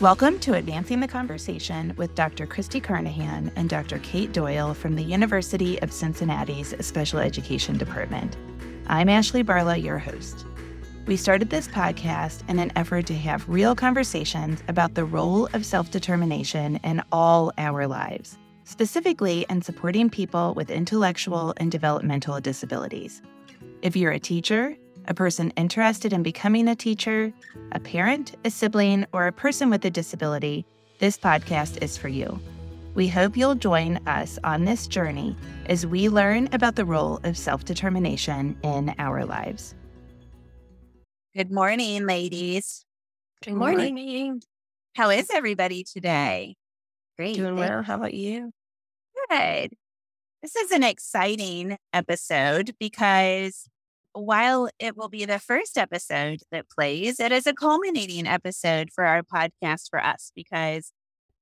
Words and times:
Welcome 0.00 0.38
to 0.40 0.54
Advancing 0.54 1.00
the 1.00 1.08
Conversation 1.08 1.92
with 1.96 2.14
Dr. 2.14 2.46
Christy 2.46 2.78
Carnahan 2.78 3.50
and 3.56 3.68
Dr. 3.68 3.98
Kate 3.98 4.32
Doyle 4.32 4.72
from 4.72 4.94
the 4.94 5.02
University 5.02 5.82
of 5.82 5.92
Cincinnati's 5.92 6.72
Special 6.86 7.18
Education 7.18 7.76
Department. 7.76 8.36
I'm 8.86 9.08
Ashley 9.08 9.42
Barlow, 9.42 9.74
your 9.74 9.98
host. 9.98 10.46
We 11.06 11.16
started 11.16 11.50
this 11.50 11.66
podcast 11.66 12.48
in 12.48 12.60
an 12.60 12.70
effort 12.76 13.06
to 13.06 13.14
have 13.14 13.48
real 13.48 13.74
conversations 13.74 14.62
about 14.68 14.94
the 14.94 15.04
role 15.04 15.48
of 15.52 15.66
self 15.66 15.90
determination 15.90 16.76
in 16.84 17.02
all 17.10 17.52
our 17.58 17.88
lives, 17.88 18.38
specifically 18.62 19.46
in 19.50 19.62
supporting 19.62 20.10
people 20.10 20.54
with 20.54 20.70
intellectual 20.70 21.54
and 21.56 21.72
developmental 21.72 22.40
disabilities. 22.40 23.20
If 23.82 23.96
you're 23.96 24.12
a 24.12 24.20
teacher, 24.20 24.76
a 25.08 25.14
person 25.14 25.50
interested 25.56 26.12
in 26.12 26.22
becoming 26.22 26.68
a 26.68 26.76
teacher, 26.76 27.32
a 27.72 27.80
parent, 27.80 28.36
a 28.44 28.50
sibling, 28.50 29.06
or 29.12 29.26
a 29.26 29.32
person 29.32 29.70
with 29.70 29.84
a 29.84 29.90
disability, 29.90 30.66
this 30.98 31.18
podcast 31.18 31.82
is 31.82 31.96
for 31.96 32.08
you. 32.08 32.38
We 32.94 33.08
hope 33.08 33.36
you'll 33.36 33.54
join 33.54 33.96
us 34.06 34.38
on 34.44 34.64
this 34.64 34.86
journey 34.86 35.34
as 35.66 35.86
we 35.86 36.08
learn 36.08 36.48
about 36.52 36.76
the 36.76 36.84
role 36.84 37.20
of 37.24 37.38
self 37.38 37.64
determination 37.64 38.58
in 38.62 38.94
our 38.98 39.24
lives. 39.24 39.74
Good 41.34 41.50
morning, 41.50 42.06
ladies. 42.06 42.84
Good 43.44 43.54
morning. 43.54 43.94
morning. 43.94 44.42
How 44.94 45.10
is 45.10 45.30
everybody 45.32 45.84
today? 45.84 46.56
Great. 47.16 47.36
Doing 47.36 47.56
well. 47.56 47.82
How 47.82 47.94
about 47.94 48.14
you? 48.14 48.52
Good. 49.30 49.74
This 50.42 50.56
is 50.56 50.72
an 50.72 50.82
exciting 50.82 51.78
episode 51.92 52.74
because 52.78 53.68
while 54.18 54.68
it 54.78 54.96
will 54.96 55.08
be 55.08 55.24
the 55.24 55.38
first 55.38 55.78
episode 55.78 56.40
that 56.50 56.68
plays, 56.68 57.20
it 57.20 57.32
is 57.32 57.46
a 57.46 57.54
culminating 57.54 58.26
episode 58.26 58.90
for 58.92 59.04
our 59.04 59.22
podcast 59.22 59.88
for 59.90 60.02
us 60.04 60.32
because 60.34 60.92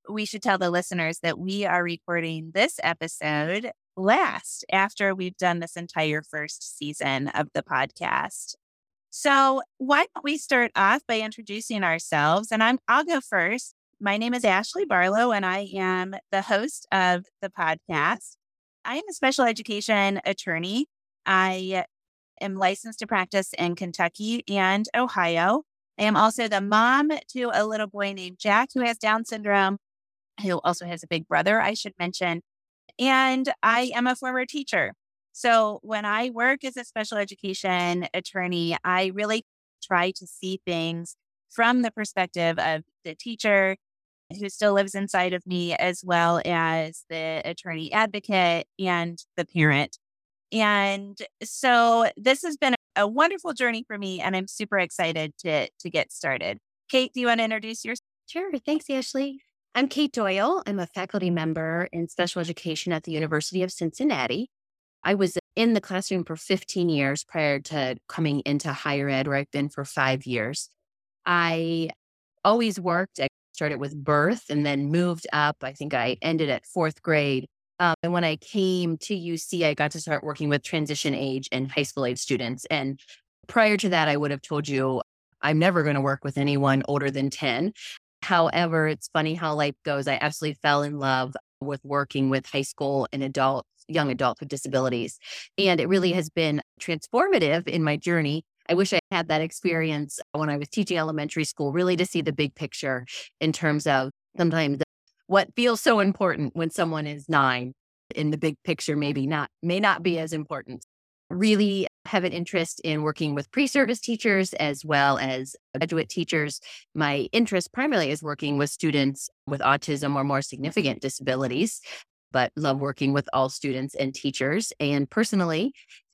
we 0.09 0.25
should 0.25 0.43
tell 0.43 0.59
the 0.59 0.71
listeners 0.71 1.21
that 1.21 1.39
we 1.39 1.65
are 1.65 1.83
recording 1.83 2.53
this 2.55 2.79
episode 2.83 3.71
last 3.97 4.65
after 4.71 5.15
we've 5.15 5.37
done 5.37 5.59
this 5.59 5.77
entire 5.77 6.23
first 6.23 6.79
season 6.79 7.29
of 7.29 7.49
the 7.55 7.63
podcast. 7.63 8.55
So, 9.11 9.63
why 9.79 10.07
don't 10.15 10.25
we 10.25 10.37
start 10.37 10.71
off 10.77 11.03
by 11.09 11.21
introducing 11.21 11.83
ourselves? 11.83 12.53
And 12.53 12.63
I'm 12.63 12.79
I'll 12.87 13.05
go 13.05 13.21
first. 13.21 13.75
My 13.99 14.19
name 14.19 14.35
is 14.35 14.45
Ashley 14.45 14.85
Barlow 14.85 15.33
and 15.33 15.47
I 15.47 15.69
am 15.75 16.15
the 16.31 16.43
host 16.43 16.87
of 16.93 17.25
the 17.41 17.49
podcast. 17.49 18.37
I 18.85 18.97
am 18.97 19.05
a 19.09 19.15
special 19.15 19.47
education 19.47 20.21
attorney. 20.27 20.87
I 21.25 21.87
am 22.41 22.57
licensed 22.57 22.99
to 23.01 23.07
practice 23.07 23.53
in 23.59 23.75
Kentucky 23.75 24.45
and 24.49 24.89
Ohio. 24.95 25.63
I 25.99 26.05
am 26.05 26.17
also 26.17 26.49
the 26.49 26.61
mom 26.61 27.11
to 27.33 27.51
a 27.53 27.67
little 27.67 27.87
boy 27.87 28.13
named 28.13 28.39
Jack 28.39 28.71
who 28.75 28.81
has 28.81 28.99
Down 28.99 29.25
syndrome, 29.25 29.79
who 30.43 30.61
also 30.65 30.87
has 30.87 31.03
a 31.03 31.07
big 31.07 31.27
brother, 31.27 31.61
I 31.61 31.75
should 31.75 31.95
mention. 31.99 32.43
And 32.99 33.53
I 33.63 33.91
am 33.95 34.07
a 34.07 34.17
former 34.17 34.45
teacher. 34.47 34.93
So 35.33 35.81
when 35.83 36.05
I 36.05 36.31
work 36.31 36.65
as 36.65 36.77
a 36.77 36.85
special 36.85 37.19
education 37.19 38.09
attorney, 38.15 38.77
I 38.85 39.11
really 39.15 39.45
try 39.83 40.11
to 40.13 40.27
see 40.27 40.61
things 40.67 41.17
from 41.51 41.83
the 41.83 41.91
perspective 41.91 42.59
of 42.59 42.83
the 43.05 43.15
teacher 43.15 43.77
who 44.39 44.49
still 44.49 44.73
lives 44.73 44.95
inside 44.95 45.33
of 45.33 45.47
me, 45.47 45.75
as 45.75 46.03
well 46.05 46.41
as 46.45 47.05
the 47.09 47.43
attorney 47.45 47.93
advocate 47.93 48.67
and 48.79 49.19
the 49.37 49.45
parent. 49.45 49.99
And 50.53 51.19
so 51.43 52.11
this 52.17 52.43
has 52.43 52.57
been 52.57 52.75
a 52.97 53.07
wonderful 53.07 53.53
journey 53.53 53.85
for 53.87 53.99
me, 53.99 54.21
and 54.21 54.37
I'm 54.37 54.49
super 54.49 54.79
excited 54.79 55.33
to 55.39 55.69
to 55.69 55.91
get 55.91 56.13
started. 56.13 56.59
Kate, 56.89 57.13
do 57.13 57.21
you 57.21 57.27
want 57.27 57.41
to 57.41 57.45
introduce 57.45 57.85
yourself? 57.85 58.01
Sure. 58.27 58.51
Thanks, 58.65 58.89
Ashley. 58.91 59.41
I'm 59.75 59.89
Kate 59.89 60.13
Doyle. 60.13 60.63
I'm 60.67 60.79
a 60.79 60.87
faculty 60.87 61.31
member 61.31 61.89
in 61.93 62.09
special 62.09 62.41
education 62.41 62.93
at 62.93 63.03
the 63.05 63.13
University 63.13 63.63
of 63.63 63.71
Cincinnati. 63.71 64.49
I 65.05 65.15
was 65.15 65.37
in 65.55 65.75
the 65.75 65.81
classroom 65.81 66.25
for 66.25 66.35
15 66.37 66.89
years 66.89 67.25
prior 67.25 67.61
to 67.61 67.97
coming 68.09 68.41
into 68.41 68.73
higher 68.73 69.09
ed, 69.09 69.29
where 69.29 69.37
I've 69.37 69.51
been 69.51 69.69
for 69.69 69.85
five 69.85 70.27
years. 70.27 70.69
I 71.25 71.91
always 72.45 72.81
worked. 72.81 73.21
I 73.21 73.29
started 73.53 73.79
with 73.79 73.97
birth 74.03 74.45
and 74.49 74.65
then 74.65 74.91
moved 74.91 75.27
up. 75.33 75.57
I 75.63 75.73
think 75.73 75.95
I 75.95 76.17
ended 76.23 76.51
at 76.51 76.67
fourth 76.67 77.03
grade 77.03 77.47
um, 77.79 77.95
and 78.03 78.13
when 78.13 78.25
I 78.25 78.37
came 78.37 78.97
to 78.99 79.15
UC, 79.15 79.65
I 79.65 79.75
got 79.75 79.91
to 79.93 80.01
start 80.01 80.25
working 80.25 80.49
with 80.49 80.63
transition 80.63 81.15
age 81.15 81.49
and 81.53 81.71
high 81.71 81.83
school 81.83 82.07
age 82.07 82.19
students. 82.19 82.65
And 82.71 82.99
prior 83.47 83.77
to 83.77 83.89
that, 83.91 84.09
I 84.09 84.17
would 84.17 84.31
have 84.31 84.43
told 84.43 84.69
you 84.69 85.03
I'm 85.43 85.59
never 85.59 85.83
going 85.83 85.95
to 85.95 86.01
work 86.01 86.25
with 86.25 86.39
anyone 86.39 86.83
older 86.89 87.11
than 87.11 87.31
10. 87.31 87.73
However, 88.23 88.89
it's 88.89 89.09
funny 89.13 89.35
how 89.35 89.55
life 89.55 89.77
goes. 89.85 90.09
I 90.09 90.19
absolutely 90.21 90.59
fell 90.63 90.83
in 90.83 90.99
love 90.99 91.37
with 91.61 91.81
working 91.85 92.31
with 92.31 92.47
high 92.47 92.63
school 92.63 93.07
and 93.13 93.23
adults, 93.23 93.69
young 93.89 94.11
adults 94.11 94.41
with 94.41 94.49
disabilities. 94.49 95.19
And 95.59 95.81
it 95.81 95.89
really 95.89 96.13
has 96.13 96.31
been 96.31 96.63
transformative 96.81 97.69
in 97.69 97.85
my 97.85 97.97
journey. 97.97 98.45
I 98.69 98.75
wish 98.75 98.93
I 98.93 98.99
had 99.11 99.29
that 99.29 99.43
experience 99.43 100.19
when 100.33 100.51
I 100.51 100.57
was 100.57 100.69
teaching 100.69 100.99
elementary 100.99 101.45
school, 101.45 101.73
really 101.73 101.97
to 101.97 102.07
see 102.07 102.21
the 102.21 102.33
big 102.33 102.55
picture 102.55 103.07
in 103.41 103.53
terms 103.53 103.87
of 103.87 104.11
sometimes 104.37 104.81
what 105.27 105.55
feels 105.55 105.81
so 105.81 106.01
important 106.01 106.55
when 106.55 106.71
someone 106.71 107.07
is 107.07 107.29
nine 107.29 107.73
in 108.15 108.31
the 108.31 108.39
big 108.39 108.57
picture 108.65 108.97
maybe 108.97 109.27
not 109.27 109.51
may 109.63 109.81
not 109.81 110.03
be 110.03 110.19
as 110.19 110.33
important. 110.33 110.85
Really 111.29 111.89
have 112.05 112.23
an 112.23 112.33
interest 112.33 112.81
in 112.85 113.03
working 113.03 113.35
with 113.35 113.51
pre-service 113.51 113.99
teachers 113.99 114.53
as 114.55 114.85
well 114.85 115.19
as 115.19 115.57
graduate 115.75 116.09
teachers. 116.09 116.61
My 116.95 117.29
interest 117.33 117.73
primarily 117.73 118.11
is 118.11 118.23
working 118.23 118.59
with 118.59 118.71
students 118.71 119.29
with 119.47 119.61
autism 119.61 120.15
or 120.15 120.23
more 120.23 120.43
significant 120.43 121.01
disabilities 121.01 121.81
but 122.33 122.53
love 122.55 122.81
working 122.81 123.15
with 123.15 123.27
all 123.33 123.49
students 123.49 123.95
and 123.95 124.15
teachers. 124.15 124.71
And 124.79 125.09
personally 125.09 125.73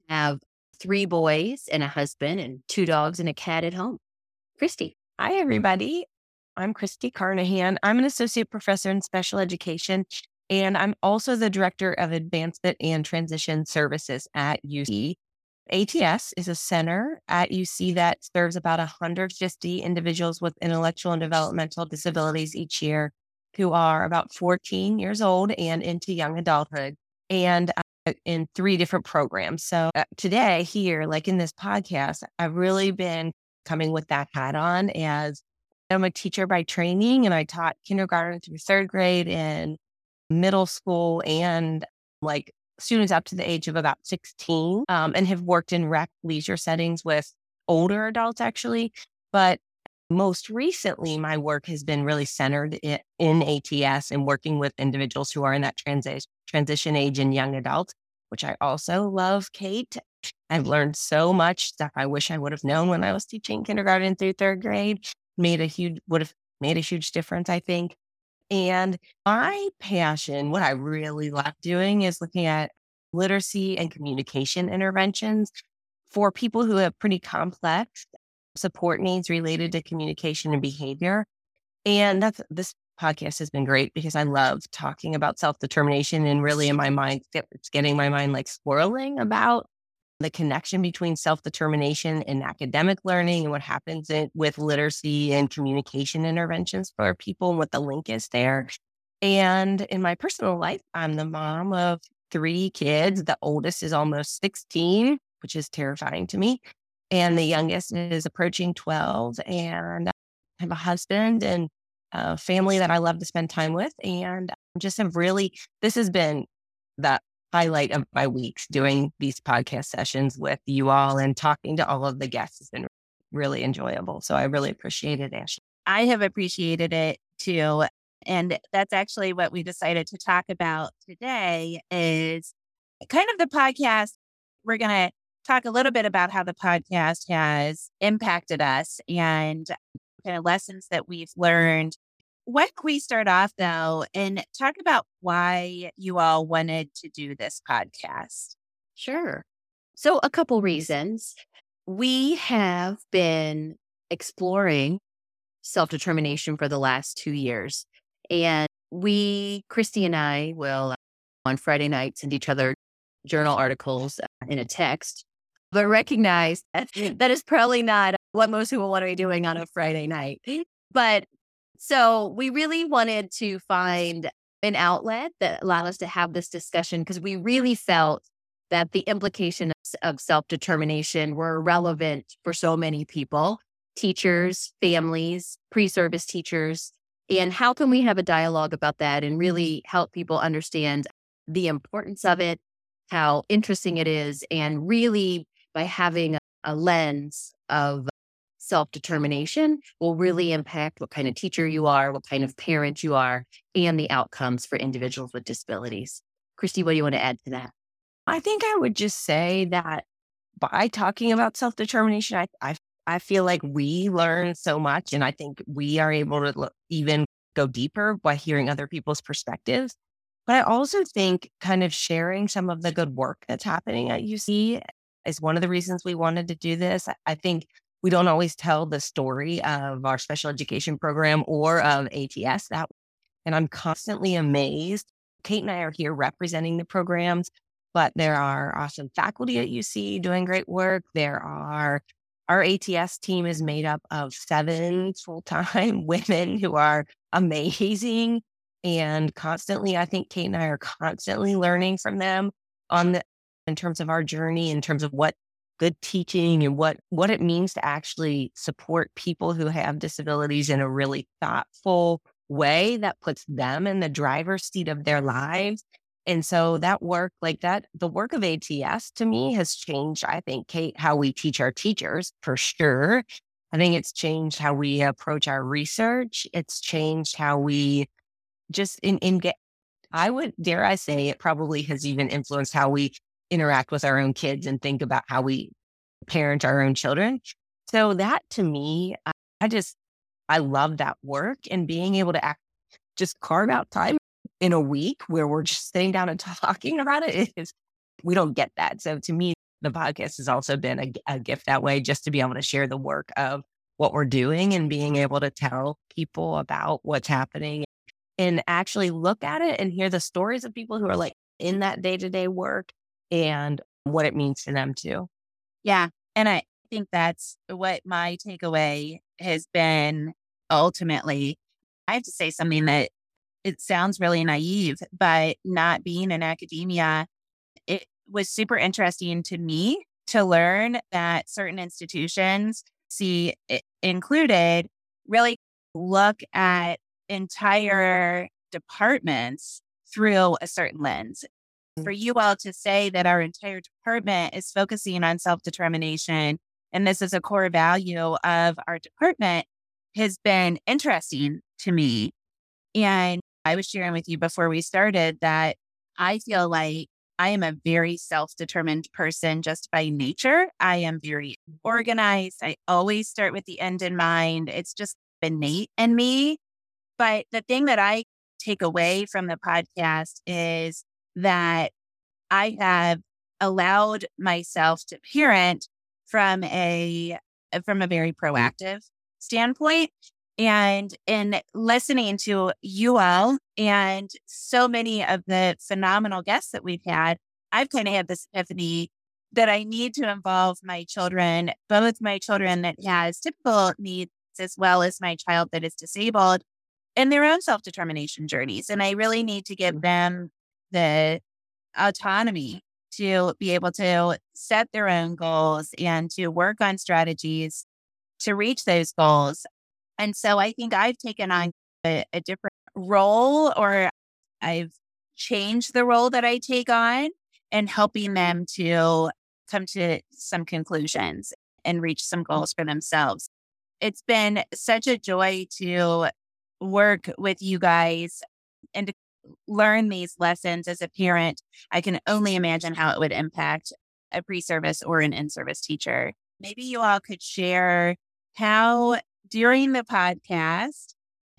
have 0.09 0.39
three 0.79 1.05
boys 1.05 1.69
and 1.73 1.83
a 1.83 1.89
husband 1.89 2.39
and 2.39 2.61
two 2.69 2.87
dogs 2.87 3.19
and 3.19 3.29
a 3.29 3.35
cat 3.35 3.65
at 3.65 3.75
home. 3.75 3.99
Christy 4.57 4.97
hi 5.19 5.35
everybody 5.35 6.07
I'm 6.57 6.75
Christy 6.75 7.11
Carnahan. 7.11 7.79
I'm 7.83 7.99
an 7.99 8.05
associate 8.05 8.51
professor 8.51 8.91
in 8.91 9.01
special 9.01 9.39
education, 9.39 10.05
and 10.51 10.77
I'm 10.77 10.95
also 11.03 11.35
the 11.35 11.49
director 11.49 11.93
of 11.95 12.13
advancement 12.13 12.77
and 12.81 13.05
transition 13.05 13.65
services 13.65 14.29
at 14.35 14.61
UC. 14.65 15.15
ATS 15.71 16.35
is 16.37 16.49
a 16.49 16.55
center 16.55 17.21
at 17.29 17.51
UC 17.51 17.95
that 17.95 18.19
serves 18.37 18.57
about 18.57 18.79
150 18.79 19.79
individuals 19.81 20.41
with 20.41 20.55
intellectual 20.61 21.13
and 21.13 21.23
developmental 21.23 21.87
disabilities 21.87 22.55
each 22.55 22.83
year 22.83 23.13
who 23.57 23.73
are 23.73 24.05
about 24.05 24.35
14 24.35 24.99
years 24.99 25.23
old 25.23 25.53
and 25.53 25.83
into 25.83 26.13
young 26.13 26.39
adulthood 26.39 26.97
and 27.31 27.71
uh, 28.07 28.13
in 28.25 28.47
three 28.55 28.77
different 28.77 29.05
programs. 29.05 29.65
So 29.65 29.91
uh, 29.95 30.05
today, 30.17 30.65
here, 30.65 31.05
like 31.05 31.29
in 31.29 31.39
this 31.39 31.53
podcast, 31.53 32.25
I've 32.39 32.57
really 32.57 32.91
been 32.91 33.33
coming 33.65 33.93
with 33.93 34.09
that 34.09 34.29
hat 34.35 34.55
on 34.55 34.91
as 34.91 35.43
I'm 35.93 36.05
a 36.05 36.11
teacher 36.11 36.47
by 36.47 36.63
training 36.63 37.25
and 37.27 37.35
I 37.35 37.45
taught 37.45 37.77
kindergarten 37.85 38.41
through 38.41 38.59
third 38.59 38.89
grade 38.89 39.29
and 39.29 39.77
middle 40.31 40.67
school 40.67 41.23
and 41.27 41.85
like 42.21 42.53
students 42.79 43.13
up 43.13 43.25
to 43.27 43.35
the 43.35 43.49
age 43.49 43.69
of 43.69 43.77
about 43.77 43.99
16 44.05 44.85
um, 44.89 45.13
and 45.15 45.27
have 45.27 45.43
worked 45.43 45.73
in 45.73 45.87
rec 45.87 46.11
leisure 46.23 46.57
settings 46.57 47.05
with 47.05 47.33
older 47.69 48.07
adults 48.07 48.41
actually. 48.41 48.93
But 49.33 49.61
most 50.11 50.51
recently, 50.51 51.19
my 51.19 51.39
work 51.39 51.67
has 51.67 51.85
been 51.85 52.05
really 52.05 52.27
centered 52.27 52.75
in, 52.83 52.99
in 53.19 53.43
ATS 53.43 54.11
and 54.11 54.27
working 54.27 54.59
with 54.59 54.73
individuals 54.79 55.31
who 55.31 55.43
are 55.45 55.55
in 55.55 55.63
that 55.63 55.77
transi- 55.77 56.27
transition 56.47 56.97
age 56.97 57.19
and 57.19 57.35
young 57.35 57.55
adults, 57.55 57.95
which 58.29 58.45
I 58.45 58.57
also 58.61 59.09
love, 59.09 59.53
Kate. 59.53 59.97
I've 60.51 60.67
learned 60.67 60.97
so 60.97 61.33
much 61.33 61.69
stuff 61.69 61.91
I 61.97 62.07
wish 62.07 62.31
I 62.31 62.39
would 62.39 62.53
have 62.53 62.63
known 62.63 62.89
when 62.89 63.03
I 63.03 63.13
was 63.13 63.25
teaching 63.25 63.65
kindergarten 63.65 64.15
through 64.15 64.35
third 64.35 64.61
grade 64.61 65.07
made 65.43 65.61
a 65.61 65.67
huge 65.67 65.99
would 66.09 66.23
have 66.23 66.35
made 66.61 66.79
a 66.79 66.81
huge 66.81 67.13
difference, 67.13 67.51
I 67.51 67.61
think. 67.61 67.97
And 68.51 68.99
my 69.27 69.69
passion, 69.81 70.51
what 70.51 70.63
I 70.63 70.71
really 70.71 71.31
love 71.31 71.55
doing 71.63 72.03
is 72.03 72.21
looking 72.21 72.47
at 72.47 72.71
literacy 73.13 73.77
and 73.79 73.91
communication 73.91 74.69
interventions 74.69 75.51
for 76.11 76.31
people 76.33 76.65
who 76.65 76.77
have 76.77 76.99
pretty 76.99 77.19
complex 77.19 78.07
support 78.57 79.01
needs 79.01 79.31
related 79.31 79.73
to 79.73 79.83
communication 79.83 80.53
and 80.53 80.63
behavior. 80.63 81.27
And 81.85 82.23
that's 82.23 82.41
this 82.51 82.75
podcast 83.01 83.39
has 83.39 83.51
been 83.51 83.65
great 83.65 83.93
because 83.95 84.15
I 84.15 84.23
love 84.25 84.61
talking 84.71 85.15
about 85.15 85.39
self 85.39 85.59
determination 85.59 86.27
and 86.27 86.43
really 86.43 86.69
in 86.69 86.77
my 86.77 86.91
mind, 86.91 87.23
it's 87.35 87.71
getting 87.71 87.97
my 87.97 88.09
mind 88.09 88.33
like 88.33 88.49
swirling 88.49 89.19
about 89.19 89.67
the 90.23 90.31
connection 90.31 90.83
between 90.83 91.17
self 91.17 91.43
determination 91.43 92.23
and 92.23 92.43
academic 92.43 92.99
learning 93.05 93.45
and 93.45 93.51
what 93.51 93.63
happens 93.63 94.11
in, 94.11 94.31
with 94.35 94.59
literacy 94.59 95.33
and 95.33 95.51
communication 95.51 96.25
interventions 96.25 96.93
for 96.97 97.15
people 97.15 97.51
and 97.51 97.59
what 97.59 97.71
the 97.71 97.81
link 97.81 98.09
is 98.09 98.29
there. 98.29 98.69
And 99.21 99.81
in 99.83 100.03
my 100.03 100.15
personal 100.15 100.59
life, 100.59 100.81
I'm 100.95 101.15
the 101.15 101.25
mom 101.25 101.73
of 101.73 102.01
three 102.31 102.71
kids. 102.71 103.25
The 103.25 103.39
oldest 103.41 103.83
is 103.83 103.93
almost 103.93 104.41
16, 104.41 105.19
which 105.43 105.55
is 105.55 105.69
terrifying 105.69 106.27
to 106.29 106.39
me. 106.39 106.61
And 107.11 107.39
the 107.39 107.45
youngest 107.45 107.93
is 107.95 108.27
approaching 108.27 108.75
12. 108.75 109.39
And 109.47 110.09
I 110.09 110.13
have 110.61 110.71
a 110.71 110.77
husband 110.77 111.45
and 111.45 111.69
a 112.13 112.37
family 112.37 112.79
that 112.79 112.91
I 112.91 112.99
love 112.99 113.19
to 113.19 113.25
spend 113.27 113.51
time 113.51 113.75
with. 113.75 113.93
And 114.03 114.51
just 114.79 114.99
have 114.99 115.15
really, 115.15 115.53
this 115.83 115.95
has 115.95 116.11
been 116.11 116.47
the 116.99 117.21
highlight 117.53 117.93
of 117.93 118.05
my 118.15 118.27
weeks 118.27 118.67
doing 118.69 119.13
these 119.19 119.41
podcast 119.41 119.87
sessions 119.87 120.39
with 120.39 120.61
you 120.67 120.91
all 120.91 121.19
and 121.19 121.37
talking 121.37 121.77
to 121.77 121.87
all 121.87 122.07
of 122.07 122.19
the 122.19 122.27
guests 122.27 122.59
has 122.59 122.71
been 122.71 122.87
really 123.31 123.63
enjoyable. 123.63 124.21
So 124.21 124.35
I 124.35 124.45
really 124.45 124.71
appreciate 124.71 125.21
it, 125.21 125.33
Ashley. 125.33 125.63
I 125.87 126.07
have 126.07 126.23
appreciated 126.23 126.93
it 126.93 127.19
too. 127.39 127.85
And 128.25 128.59
that's 128.73 128.93
actually 128.93 129.33
what 129.33 129.53
we 129.53 129.63
decided 129.63 130.07
to 130.09 130.19
talk 130.19 130.45
about 130.49 130.91
today 131.09 131.81
is 131.91 132.55
kind 133.09 133.29
of 133.33 133.39
the 133.39 133.57
podcast. 133.57 134.13
We're 134.65 134.79
going 134.79 135.09
to 135.09 135.11
talk 135.47 135.65
a 135.65 135.71
little 135.71 135.93
bit 135.93 136.07
about 136.07 136.31
how 136.31 136.45
the 136.45 136.55
podcast 136.55 137.29
has 137.29 137.91
impacted 138.01 138.63
us 138.63 139.01
and 139.09 139.67
kind 140.25 140.37
of 140.37 140.45
lessons 140.45 140.87
that 140.91 141.09
we've 141.09 141.33
learned. 141.37 141.97
Why 142.45 142.63
don't 142.63 142.85
we 142.85 142.99
start 142.99 143.29
off 143.29 143.53
though 143.57 144.05
and 144.15 144.45
talk 144.59 144.75
about 144.81 145.07
why 145.21 145.91
you 145.97 146.19
all 146.19 146.47
wanted 146.47 146.93
to 146.97 147.09
do 147.09 147.37
this 147.37 147.61
podcast? 147.69 148.57
Sure. 148.95 149.43
So, 149.95 150.21
a 150.23 150.31
couple 150.31 150.61
reasons. 150.61 151.35
We 151.87 152.37
have 152.37 152.99
been 153.11 153.77
exploring 154.11 154.99
self 155.63 155.91
determination 155.91 156.57
for 156.57 156.69
the 156.69 156.79
last 156.79 157.17
two 157.17 157.33
years. 157.33 157.87
And 158.31 158.67
we, 158.91 159.65
Christy 159.69 160.05
and 160.05 160.15
I, 160.15 160.53
will 160.57 160.93
uh, 160.93 160.97
on 161.45 161.57
Friday 161.57 161.89
night 161.89 162.19
send 162.19 162.33
each 162.33 162.49
other 162.49 162.75
journal 163.27 163.57
articles 163.57 164.21
uh, 164.21 164.27
in 164.49 164.59
a 164.59 164.65
text, 164.65 165.25
but 165.71 165.87
recognize 165.87 166.63
that 166.75 167.31
is 167.31 167.43
probably 167.43 167.83
not 167.83 168.15
what 168.33 168.51
most 168.51 168.71
people 168.71 168.91
want 168.91 169.03
to 169.03 169.07
be 169.07 169.15
doing 169.15 169.47
on 169.47 169.57
a 169.57 169.67
Friday 169.67 170.07
night. 170.07 170.41
But 170.93 171.25
so 171.85 172.29
we 172.29 172.49
really 172.49 172.85
wanted 172.85 173.33
to 173.33 173.59
find 173.59 174.31
an 174.63 174.77
outlet 174.77 175.33
that 175.41 175.65
allowed 175.65 175.87
us 175.87 175.97
to 175.97 176.07
have 176.07 176.33
this 176.33 176.49
discussion 176.49 177.01
because 177.01 177.19
we 177.19 177.35
really 177.35 177.75
felt 177.75 178.23
that 178.71 178.93
the 178.93 179.01
implications 179.01 179.73
of 180.01 180.21
self 180.21 180.47
determination 180.47 181.35
were 181.35 181.61
relevant 181.61 182.37
for 182.45 182.53
so 182.53 182.77
many 182.77 183.05
people 183.05 183.59
teachers, 183.97 184.73
families, 184.81 185.59
pre 185.73 185.89
service 185.89 186.25
teachers. 186.25 186.93
And 187.29 187.53
how 187.53 187.75
can 187.75 187.91
we 187.91 188.03
have 188.03 188.17
a 188.17 188.23
dialogue 188.23 188.73
about 188.73 188.99
that 188.99 189.25
and 189.25 189.37
really 189.37 189.83
help 189.85 190.13
people 190.13 190.39
understand 190.39 191.09
the 191.49 191.67
importance 191.67 192.25
of 192.25 192.39
it, 192.39 192.61
how 193.11 193.43
interesting 193.49 193.97
it 193.97 194.07
is, 194.07 194.45
and 194.53 194.87
really 194.87 195.49
by 195.75 195.83
having 195.83 196.37
a, 196.37 196.39
a 196.63 196.77
lens 196.77 197.55
of 197.69 198.09
self 198.73 198.91
determination 198.91 199.81
will 200.01 200.17
really 200.17 200.47
mm-hmm. 200.47 200.61
impact 200.61 200.99
what 200.99 201.11
kind 201.11 201.29
of 201.29 201.35
teacher 201.35 201.67
you 201.69 201.87
are, 201.87 202.11
what 202.11 202.27
kind 202.27 202.43
of 202.43 202.57
parent 202.57 203.03
you 203.03 203.15
are, 203.15 203.45
and 203.75 204.01
the 204.01 204.09
outcomes 204.09 204.65
for 204.65 204.79
individuals 204.79 205.35
with 205.35 205.45
disabilities. 205.45 206.23
Christy, 206.57 206.83
what 206.83 206.93
do 206.93 206.97
you 206.97 207.03
want 207.03 207.15
to 207.15 207.23
add 207.23 207.39
to 207.45 207.51
that? 207.51 207.71
I 208.27 208.41
think 208.41 208.63
I 208.65 208.79
would 208.81 208.97
just 208.97 209.27
say 209.27 209.67
that 209.67 210.05
by 210.59 210.89
talking 210.89 211.33
about 211.33 211.59
self 211.59 211.77
determination, 211.77 212.39
I, 212.39 212.47
I 212.63 212.77
I 213.07 213.19
feel 213.19 213.45
like 213.45 213.61
we 213.63 214.09
learn 214.09 214.55
so 214.55 214.79
much, 214.79 215.13
and 215.13 215.23
I 215.23 215.33
think 215.33 215.63
we 215.67 215.99
are 215.99 216.11
able 216.11 216.41
to 216.41 216.59
look, 216.59 216.73
even 216.89 217.27
go 217.55 217.67
deeper 217.67 218.15
by 218.23 218.37
hearing 218.37 218.71
other 218.71 218.87
people's 218.87 219.21
perspectives. 219.21 219.97
But 220.47 220.57
I 220.57 220.63
also 220.63 221.05
think 221.05 221.51
kind 221.61 221.85
of 221.85 221.93
sharing 221.93 222.49
some 222.49 222.71
of 222.71 222.81
the 222.81 222.91
good 222.91 223.17
work 223.17 223.45
that's 223.49 223.65
happening 223.65 224.09
at 224.09 224.23
UC 224.23 224.81
is 225.27 225.43
one 225.43 225.57
of 225.57 225.63
the 225.63 225.69
reasons 225.69 226.05
we 226.05 226.15
wanted 226.15 226.49
to 226.49 226.55
do 226.55 226.75
this. 226.77 227.07
I 227.27 227.35
think 227.35 227.67
we 228.03 228.11
don't 228.11 228.29
always 228.29 228.57
tell 228.57 228.87
the 228.87 229.01
story 229.01 229.63
of 229.63 230.05
our 230.05 230.19
special 230.19 230.51
education 230.51 230.99
program 230.99 231.45
or 231.47 231.81
of 231.81 232.09
ATS 232.13 232.69
that 232.69 232.89
and 233.45 233.55
I'm 233.55 233.69
constantly 233.69 234.35
amazed. 234.35 235.11
Kate 235.43 235.63
and 235.63 235.71
I 235.71 235.79
are 235.79 235.91
here 235.91 236.15
representing 236.15 236.77
the 236.77 236.85
programs, 236.85 237.51
but 237.93 238.13
there 238.15 238.37
are 238.37 238.77
awesome 238.77 239.11
faculty 239.17 239.59
at 239.59 239.69
UC 239.69 240.23
doing 240.23 240.45
great 240.45 240.69
work. 240.69 241.03
There 241.15 241.41
are 241.41 242.03
our 242.49 242.63
ATS 242.63 243.19
team 243.19 243.47
is 243.47 243.63
made 243.63 243.85
up 243.85 244.03
of 244.11 244.35
seven 244.35 245.15
full 245.15 245.43
time 245.43 246.07
women 246.07 246.59
who 246.59 246.77
are 246.77 247.07
amazing 247.33 248.43
and 248.85 249.35
constantly, 249.35 249.97
I 249.97 250.05
think 250.05 250.29
Kate 250.29 250.47
and 250.47 250.57
I 250.57 250.67
are 250.67 250.79
constantly 250.79 251.55
learning 251.55 251.99
from 251.99 252.19
them 252.19 252.51
on 252.91 253.13
the, 253.13 253.23
in 253.67 253.77
terms 253.77 254.01
of 254.01 254.11
our 254.11 254.25
journey, 254.25 254.71
in 254.71 254.81
terms 254.81 255.05
of 255.05 255.13
what 255.13 255.35
good 255.79 256.01
teaching 256.01 256.63
and 256.65 256.77
what, 256.77 256.99
what 257.11 257.31
it 257.31 257.41
means 257.41 257.75
to 257.75 257.85
actually 257.85 258.53
support 258.55 259.11
people 259.17 259.53
who 259.53 259.67
have 259.67 259.99
disabilities 259.99 260.71
in 260.71 260.81
a 260.81 260.89
really 260.89 261.27
thoughtful 261.41 262.21
way 262.49 262.97
that 262.99 263.21
puts 263.21 263.45
them 263.49 263.87
in 263.87 264.01
the 264.01 264.09
driver's 264.09 264.65
seat 264.65 264.89
of 264.89 265.05
their 265.05 265.21
lives 265.21 265.85
and 266.27 266.45
so 266.45 266.79
that 266.79 267.03
work, 267.03 267.33
like 267.43 267.61
that, 267.63 267.87
the 267.95 268.09
work 268.09 268.33
of 268.33 268.45
ATS 268.45 269.11
to 269.13 269.25
me 269.25 269.55
has 269.55 269.75
changed, 269.75 270.25
I 270.25 270.41
think, 270.41 270.69
Kate, 270.69 270.99
how 270.99 271.17
we 271.17 271.33
teach 271.33 271.61
our 271.61 271.73
teachers 271.73 272.33
for 272.43 272.57
sure. 272.57 273.25
I 273.73 273.77
think 273.77 273.95
it's 273.95 274.13
changed 274.13 274.59
how 274.59 274.75
we 274.75 275.03
approach 275.03 275.49
our 275.49 275.65
research. 275.65 276.47
It's 276.53 276.81
changed 276.81 277.37
how 277.37 277.59
we 277.59 278.09
just 278.71 279.01
in, 279.01 279.19
in 279.19 279.39
get, 279.39 279.57
I 280.13 280.31
would 280.31 280.53
dare 280.61 280.85
I 280.85 280.95
say 280.95 281.29
it 281.29 281.39
probably 281.39 281.83
has 281.83 282.07
even 282.07 282.29
influenced 282.29 282.73
how 282.73 282.91
we 282.91 283.13
interact 283.53 283.93
with 283.93 284.05
our 284.05 284.19
own 284.19 284.33
kids 284.33 284.67
and 284.67 284.81
think 284.81 285.03
about 285.03 285.25
how 285.29 285.43
we 285.43 285.71
parent 286.27 286.65
our 286.65 286.81
own 286.81 286.95
children. 286.95 287.41
So 287.91 288.15
that 288.15 288.43
to 288.51 288.63
me, 288.63 289.15
I, 289.61 289.69
just, 289.69 289.97
I 290.49 290.59
love 290.59 290.97
that 290.97 291.19
work 291.23 291.59
and 291.71 291.87
being 291.87 292.15
able 292.17 292.33
to 292.33 292.45
act, 292.45 292.61
just 293.17 293.39
carve 293.41 293.69
out 293.69 293.91
time 293.91 294.17
in 294.61 294.73
a 294.73 294.81
week 294.81 295.23
where 295.29 295.47
we're 295.47 295.63
just 295.63 295.93
sitting 295.93 296.13
down 296.13 296.29
and 296.29 296.41
talking 296.63 296.99
about 296.99 297.23
it 297.23 297.53
is 297.57 297.73
we 298.25 298.35
don't 298.35 298.55
get 298.55 298.71
that. 298.77 299.03
So 299.03 299.19
to 299.19 299.33
me, 299.33 299.55
the 299.83 299.91
podcast 299.91 300.37
has 300.39 300.49
also 300.49 300.77
been 300.77 300.99
a, 300.99 301.13
a 301.35 301.39
gift 301.39 301.67
that 301.67 301.83
way, 301.83 302.01
just 302.01 302.25
to 302.25 302.31
be 302.31 302.41
able 302.41 302.55
to 302.55 302.63
share 302.63 302.87
the 302.87 302.97
work 302.97 303.31
of 303.37 303.63
what 303.97 304.13
we're 304.13 304.25
doing 304.25 304.73
and 304.75 304.89
being 304.89 305.17
able 305.17 305.41
to 305.41 305.51
tell 305.51 305.99
people 306.15 306.57
about 306.57 307.01
what's 307.03 307.29
happening 307.29 307.85
and 308.39 308.63
actually 308.67 309.11
look 309.11 309.45
at 309.45 309.61
it 309.61 309.79
and 309.79 309.93
hear 309.93 310.09
the 310.09 310.21
stories 310.21 310.65
of 310.65 310.73
people 310.73 310.99
who 310.99 311.07
are 311.07 311.17
like 311.17 311.35
in 311.59 311.81
that 311.81 312.01
day 312.01 312.17
to 312.17 312.31
day 312.31 312.49
work 312.49 312.91
and 313.33 313.81
what 314.05 314.27
it 314.27 314.37
means 314.37 314.63
to 314.65 314.73
them 314.73 314.95
too. 314.95 315.29
Yeah. 315.83 316.09
And 316.37 316.49
I 316.49 316.63
think 316.91 317.09
that's 317.11 317.57
what 317.69 318.03
my 318.05 318.37
takeaway 318.47 319.19
has 319.41 319.67
been 319.73 320.35
ultimately. 320.71 321.59
I 322.07 322.15
have 322.15 322.23
to 322.23 322.31
say 322.31 322.51
something 322.51 322.85
that 322.85 323.09
it 323.65 323.81
sounds 323.81 324.21
really 324.21 324.45
naive, 324.45 324.99
but 325.19 325.57
not 325.65 326.05
being 326.05 326.31
in 326.31 326.43
academia, 326.43 327.27
it 327.87 328.05
was 328.31 328.49
super 328.49 328.77
interesting 328.77 329.43
to 329.45 329.59
me 329.59 330.05
to 330.29 330.45
learn 330.45 330.99
that 331.13 331.49
certain 331.49 331.79
institutions, 331.79 332.85
UC 333.11 333.55
included, 334.03 334.89
really 335.27 335.59
look 335.95 336.41
at 336.53 336.99
entire 337.29 338.49
departments 338.71 339.83
through 340.13 340.57
a 340.61 340.67
certain 340.67 341.01
lens. 341.01 341.45
For 341.97 342.13
mm. 342.13 342.19
you 342.19 342.35
all 342.35 342.57
to 342.57 342.73
say 342.73 343.11
that 343.11 343.27
our 343.27 343.41
entire 343.41 343.81
department 343.81 344.55
is 344.55 344.71
focusing 344.71 345.25
on 345.25 345.39
self 345.39 345.63
determination 345.63 346.59
and 346.93 347.07
this 347.07 347.23
is 347.23 347.33
a 347.33 347.41
core 347.41 347.71
value 347.71 348.37
of 348.45 348.79
our 348.87 348.99
department 348.99 349.67
has 350.15 350.39
been 350.39 350.79
interesting 350.87 351.61
to 351.81 351.93
me. 351.93 352.33
And 352.95 353.41
I 353.65 353.77
was 353.77 353.87
sharing 353.87 354.13
with 354.13 354.29
you 354.29 354.37
before 354.37 354.69
we 354.69 354.83
started 354.83 355.39
that 355.41 355.77
I 356.19 356.39
feel 356.41 356.69
like 356.69 357.09
I 357.39 357.49
am 357.49 357.63
a 357.63 357.73
very 357.85 358.19
self 358.19 358.55
determined 358.57 359.09
person 359.15 359.63
just 359.63 359.89
by 359.91 360.11
nature. 360.11 360.69
I 360.79 360.97
am 360.99 361.19
very 361.23 361.57
organized. 361.83 362.59
I 362.63 362.77
always 362.87 363.29
start 363.29 363.55
with 363.55 363.65
the 363.65 363.81
end 363.81 364.03
in 364.03 364.17
mind. 364.17 364.69
It's 364.69 364.93
just 364.93 365.17
innate 365.41 365.91
in 365.97 366.15
me. 366.15 366.59
But 367.19 367.47
the 367.53 367.63
thing 367.63 367.87
that 367.87 367.99
I 367.99 368.25
take 368.59 368.83
away 368.83 369.25
from 369.25 369.47
the 369.47 369.57
podcast 369.57 370.41
is 370.47 371.05
that 371.37 371.93
I 372.51 372.77
have 372.79 373.21
allowed 373.61 374.27
myself 374.39 375.05
to 375.07 375.19
parent 375.33 375.89
from 376.27 376.65
a 376.65 377.39
from 377.85 378.03
a 378.03 378.07
very 378.07 378.33
proactive 378.33 379.01
standpoint 379.39 380.11
and 380.59 381.15
in 381.27 381.61
listening 381.75 382.37
to 382.37 382.73
you 382.83 383.17
all 383.19 383.59
and 383.79 384.31
so 384.47 384.87
many 384.87 385.25
of 385.25 385.43
the 385.47 385.77
phenomenal 385.81 386.43
guests 386.43 386.73
that 386.73 386.85
we've 386.85 387.05
had, 387.07 387.39
I've 387.73 387.89
kind 387.89 388.07
of 388.07 388.15
had 388.15 388.29
this 388.29 388.47
epiphany 388.53 389.11
that 389.53 389.69
I 389.69 389.83
need 389.83 390.15
to 390.15 390.31
involve 390.31 390.79
my 390.83 391.05
children, 391.05 391.73
both 391.89 392.17
my 392.21 392.39
children 392.39 392.83
that 392.83 392.97
has 393.05 393.41
typical 393.41 393.93
needs 393.99 394.31
as 394.59 394.75
well 394.77 395.03
as 395.03 395.21
my 395.21 395.37
child 395.37 395.71
that 395.73 395.85
is 395.85 395.95
disabled 395.95 396.63
in 397.17 397.29
their 397.29 397.45
own 397.45 397.61
self-determination 397.61 398.49
journeys. 398.49 398.89
And 398.89 399.03
I 399.03 399.13
really 399.13 399.43
need 399.43 399.67
to 399.67 399.77
give 399.77 399.97
mm. 399.97 400.03
them 400.03 400.51
the 400.93 401.41
autonomy 401.99 402.83
to 403.13 403.55
be 403.59 403.71
able 403.73 403.93
to 403.93 404.39
set 404.55 404.89
their 404.93 405.09
own 405.09 405.35
goals 405.35 405.91
and 405.99 406.31
to 406.31 406.49
work 406.49 406.81
on 406.81 406.99
strategies 406.99 407.85
to 408.41 408.55
reach 408.55 408.85
those 408.85 409.13
goals 409.13 409.67
and 410.19 410.37
so 410.37 410.59
I 410.59 410.73
think 410.73 410.95
I've 410.95 411.19
taken 411.19 411.51
on 411.51 411.73
a, 412.05 412.25
a 412.33 412.41
different 412.41 412.75
role 412.95 413.73
or 413.77 414.11
I've 414.61 414.93
changed 415.37 415.95
the 415.95 416.05
role 416.05 416.31
that 416.31 416.45
I 416.45 416.59
take 416.59 416.89
on 416.89 417.31
and 417.71 417.89
helping 417.89 418.35
them 418.35 418.65
to 418.75 419.31
come 419.71 419.87
to 419.87 420.21
some 420.33 420.65
conclusions 420.65 421.53
and 421.85 422.03
reach 422.03 422.23
some 422.23 422.43
goals 422.43 422.73
for 422.73 422.85
themselves. 422.85 423.49
It's 424.01 424.23
been 424.23 424.63
such 424.75 425.07
a 425.07 425.19
joy 425.19 425.67
to 425.79 426.29
work 426.81 427.31
with 427.39 427.63
you 427.63 427.79
guys 427.79 428.43
and 428.95 429.07
to 429.09 429.13
learn 429.67 430.09
these 430.09 430.37
lessons 430.39 430.89
as 430.89 431.03
a 431.03 431.09
parent. 431.09 431.63
I 431.91 432.01
can 432.01 432.21
only 432.27 432.55
imagine 432.55 432.95
how 432.95 433.13
it 433.13 433.19
would 433.19 433.33
impact 433.33 433.93
a 434.33 434.43
pre 434.43 434.61
service 434.61 435.03
or 435.03 435.21
an 435.21 435.33
in 435.33 435.51
service 435.51 435.81
teacher. 435.81 436.33
Maybe 436.61 436.83
you 436.85 437.01
all 437.01 437.21
could 437.21 437.43
share 437.43 438.17
how 438.55 439.21
during 439.49 439.93
the 439.93 440.05
podcast 440.05 441.15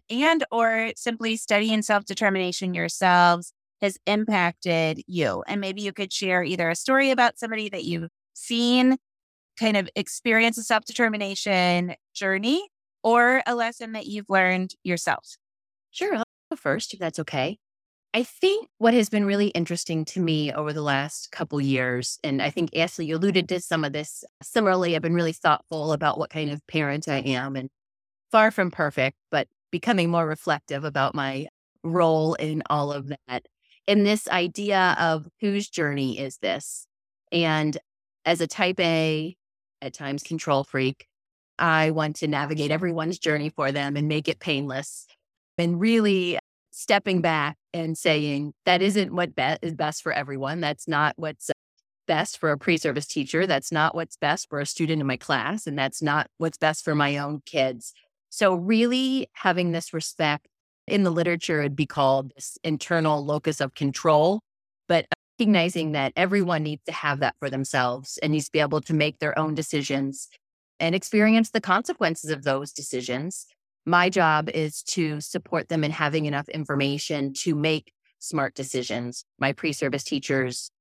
and 0.09 0.43
or 0.51 0.91
simply 0.95 1.37
studying 1.37 1.81
self-determination 1.81 2.73
yourselves 2.73 3.53
has 3.81 3.97
impacted 4.05 5.01
you 5.07 5.43
and 5.47 5.59
maybe 5.59 5.81
you 5.81 5.91
could 5.91 6.11
share 6.11 6.43
either 6.43 6.69
a 6.69 6.75
story 6.75 7.11
about 7.11 7.37
somebody 7.37 7.69
that 7.69 7.83
you've 7.83 8.09
seen 8.33 8.97
kind 9.59 9.77
of 9.77 9.89
experience 9.95 10.57
a 10.57 10.63
self-determination 10.63 11.93
journey 12.13 12.69
or 13.03 13.43
a 13.45 13.55
lesson 13.55 13.91
that 13.91 14.05
you've 14.05 14.29
learned 14.29 14.73
yourself 14.83 15.35
sure 15.91 16.15
i'll 16.15 16.23
go 16.49 16.55
first 16.55 16.93
if 16.93 16.99
that's 16.99 17.19
okay 17.19 17.57
I 18.13 18.23
think 18.23 18.67
what 18.77 18.93
has 18.93 19.09
been 19.09 19.25
really 19.25 19.47
interesting 19.47 20.05
to 20.05 20.19
me 20.21 20.53
over 20.53 20.71
the 20.71 20.83
last 20.83 21.31
couple 21.31 21.59
years, 21.59 22.19
and 22.23 22.41
I 22.43 22.51
think 22.51 22.75
Ashley 22.75 23.09
alluded 23.11 23.49
to 23.49 23.59
some 23.59 23.83
of 23.83 23.91
this. 23.91 24.23
Similarly, 24.43 24.95
I've 24.95 25.01
been 25.01 25.15
really 25.15 25.33
thoughtful 25.33 25.91
about 25.93 26.19
what 26.19 26.29
kind 26.29 26.51
of 26.51 26.65
parent 26.67 27.07
I 27.07 27.17
am, 27.19 27.55
and 27.55 27.69
far 28.31 28.51
from 28.51 28.71
perfect, 28.71 29.17
but 29.31 29.47
becoming 29.71 30.09
more 30.11 30.27
reflective 30.27 30.83
about 30.83 31.15
my 31.15 31.47
role 31.83 32.35
in 32.35 32.63
all 32.69 32.91
of 32.93 33.09
that. 33.27 33.47
And 33.87 34.05
this 34.05 34.27
idea 34.29 34.95
of 34.99 35.27
whose 35.41 35.69
journey 35.69 36.19
is 36.19 36.37
this? 36.37 36.87
And 37.31 37.77
as 38.25 38.41
a 38.41 38.47
type 38.47 38.79
A, 38.79 39.35
at 39.81 39.93
times 39.93 40.23
control 40.23 40.63
freak, 40.63 41.07
I 41.59 41.91
want 41.91 42.17
to 42.17 42.27
navigate 42.27 42.71
everyone's 42.71 43.19
journey 43.19 43.49
for 43.49 43.71
them 43.71 43.97
and 43.97 44.07
make 44.07 44.27
it 44.27 44.39
painless. 44.39 45.07
And 45.57 45.79
really 45.79 46.39
stepping 46.83 47.21
back 47.21 47.57
and 47.73 47.97
saying 47.97 48.53
that 48.65 48.81
isn't 48.81 49.15
what 49.15 49.35
be- 49.35 49.57
is 49.61 49.73
best 49.73 50.03
for 50.03 50.11
everyone. 50.11 50.59
That's 50.59 50.87
not 50.87 51.13
what's 51.15 51.49
best 52.07 52.37
for 52.37 52.51
a 52.51 52.57
pre-service 52.57 53.07
teacher. 53.07 53.47
That's 53.47 53.71
not 53.71 53.95
what's 53.95 54.17
best 54.17 54.49
for 54.49 54.59
a 54.59 54.65
student 54.65 54.99
in 54.99 55.07
my 55.07 55.15
class, 55.15 55.65
and 55.65 55.79
that's 55.79 56.01
not 56.01 56.27
what's 56.37 56.57
best 56.57 56.83
for 56.83 56.93
my 56.93 57.17
own 57.17 57.41
kids. 57.45 57.93
So 58.29 58.53
really 58.53 59.29
having 59.33 59.71
this 59.71 59.93
respect 59.93 60.47
in 60.85 61.03
the 61.03 61.11
literature 61.11 61.61
would 61.61 61.75
be 61.75 61.85
called 61.85 62.33
this 62.35 62.57
internal 62.63 63.23
locus 63.23 63.61
of 63.61 63.73
control, 63.73 64.41
but 64.89 65.05
recognizing 65.39 65.93
that 65.93 66.11
everyone 66.17 66.63
needs 66.63 66.83
to 66.85 66.91
have 66.91 67.21
that 67.21 67.35
for 67.39 67.49
themselves 67.49 68.19
and 68.21 68.33
needs 68.33 68.45
to 68.45 68.51
be 68.51 68.59
able 68.59 68.81
to 68.81 68.93
make 68.93 69.19
their 69.19 69.37
own 69.39 69.55
decisions 69.55 70.27
and 70.81 70.93
experience 70.93 71.51
the 71.51 71.61
consequences 71.61 72.29
of 72.29 72.43
those 72.43 72.73
decisions 72.73 73.45
my 73.85 74.09
job 74.09 74.49
is 74.49 74.81
to 74.83 75.19
support 75.21 75.69
them 75.69 75.83
in 75.83 75.91
having 75.91 76.25
enough 76.25 76.47
information 76.49 77.33
to 77.33 77.55
make 77.55 77.91
smart 78.19 78.55
decisions. 78.55 79.25
My 79.39 79.53
pre 79.53 79.73
service 79.73 80.03
teachers, 80.03 80.71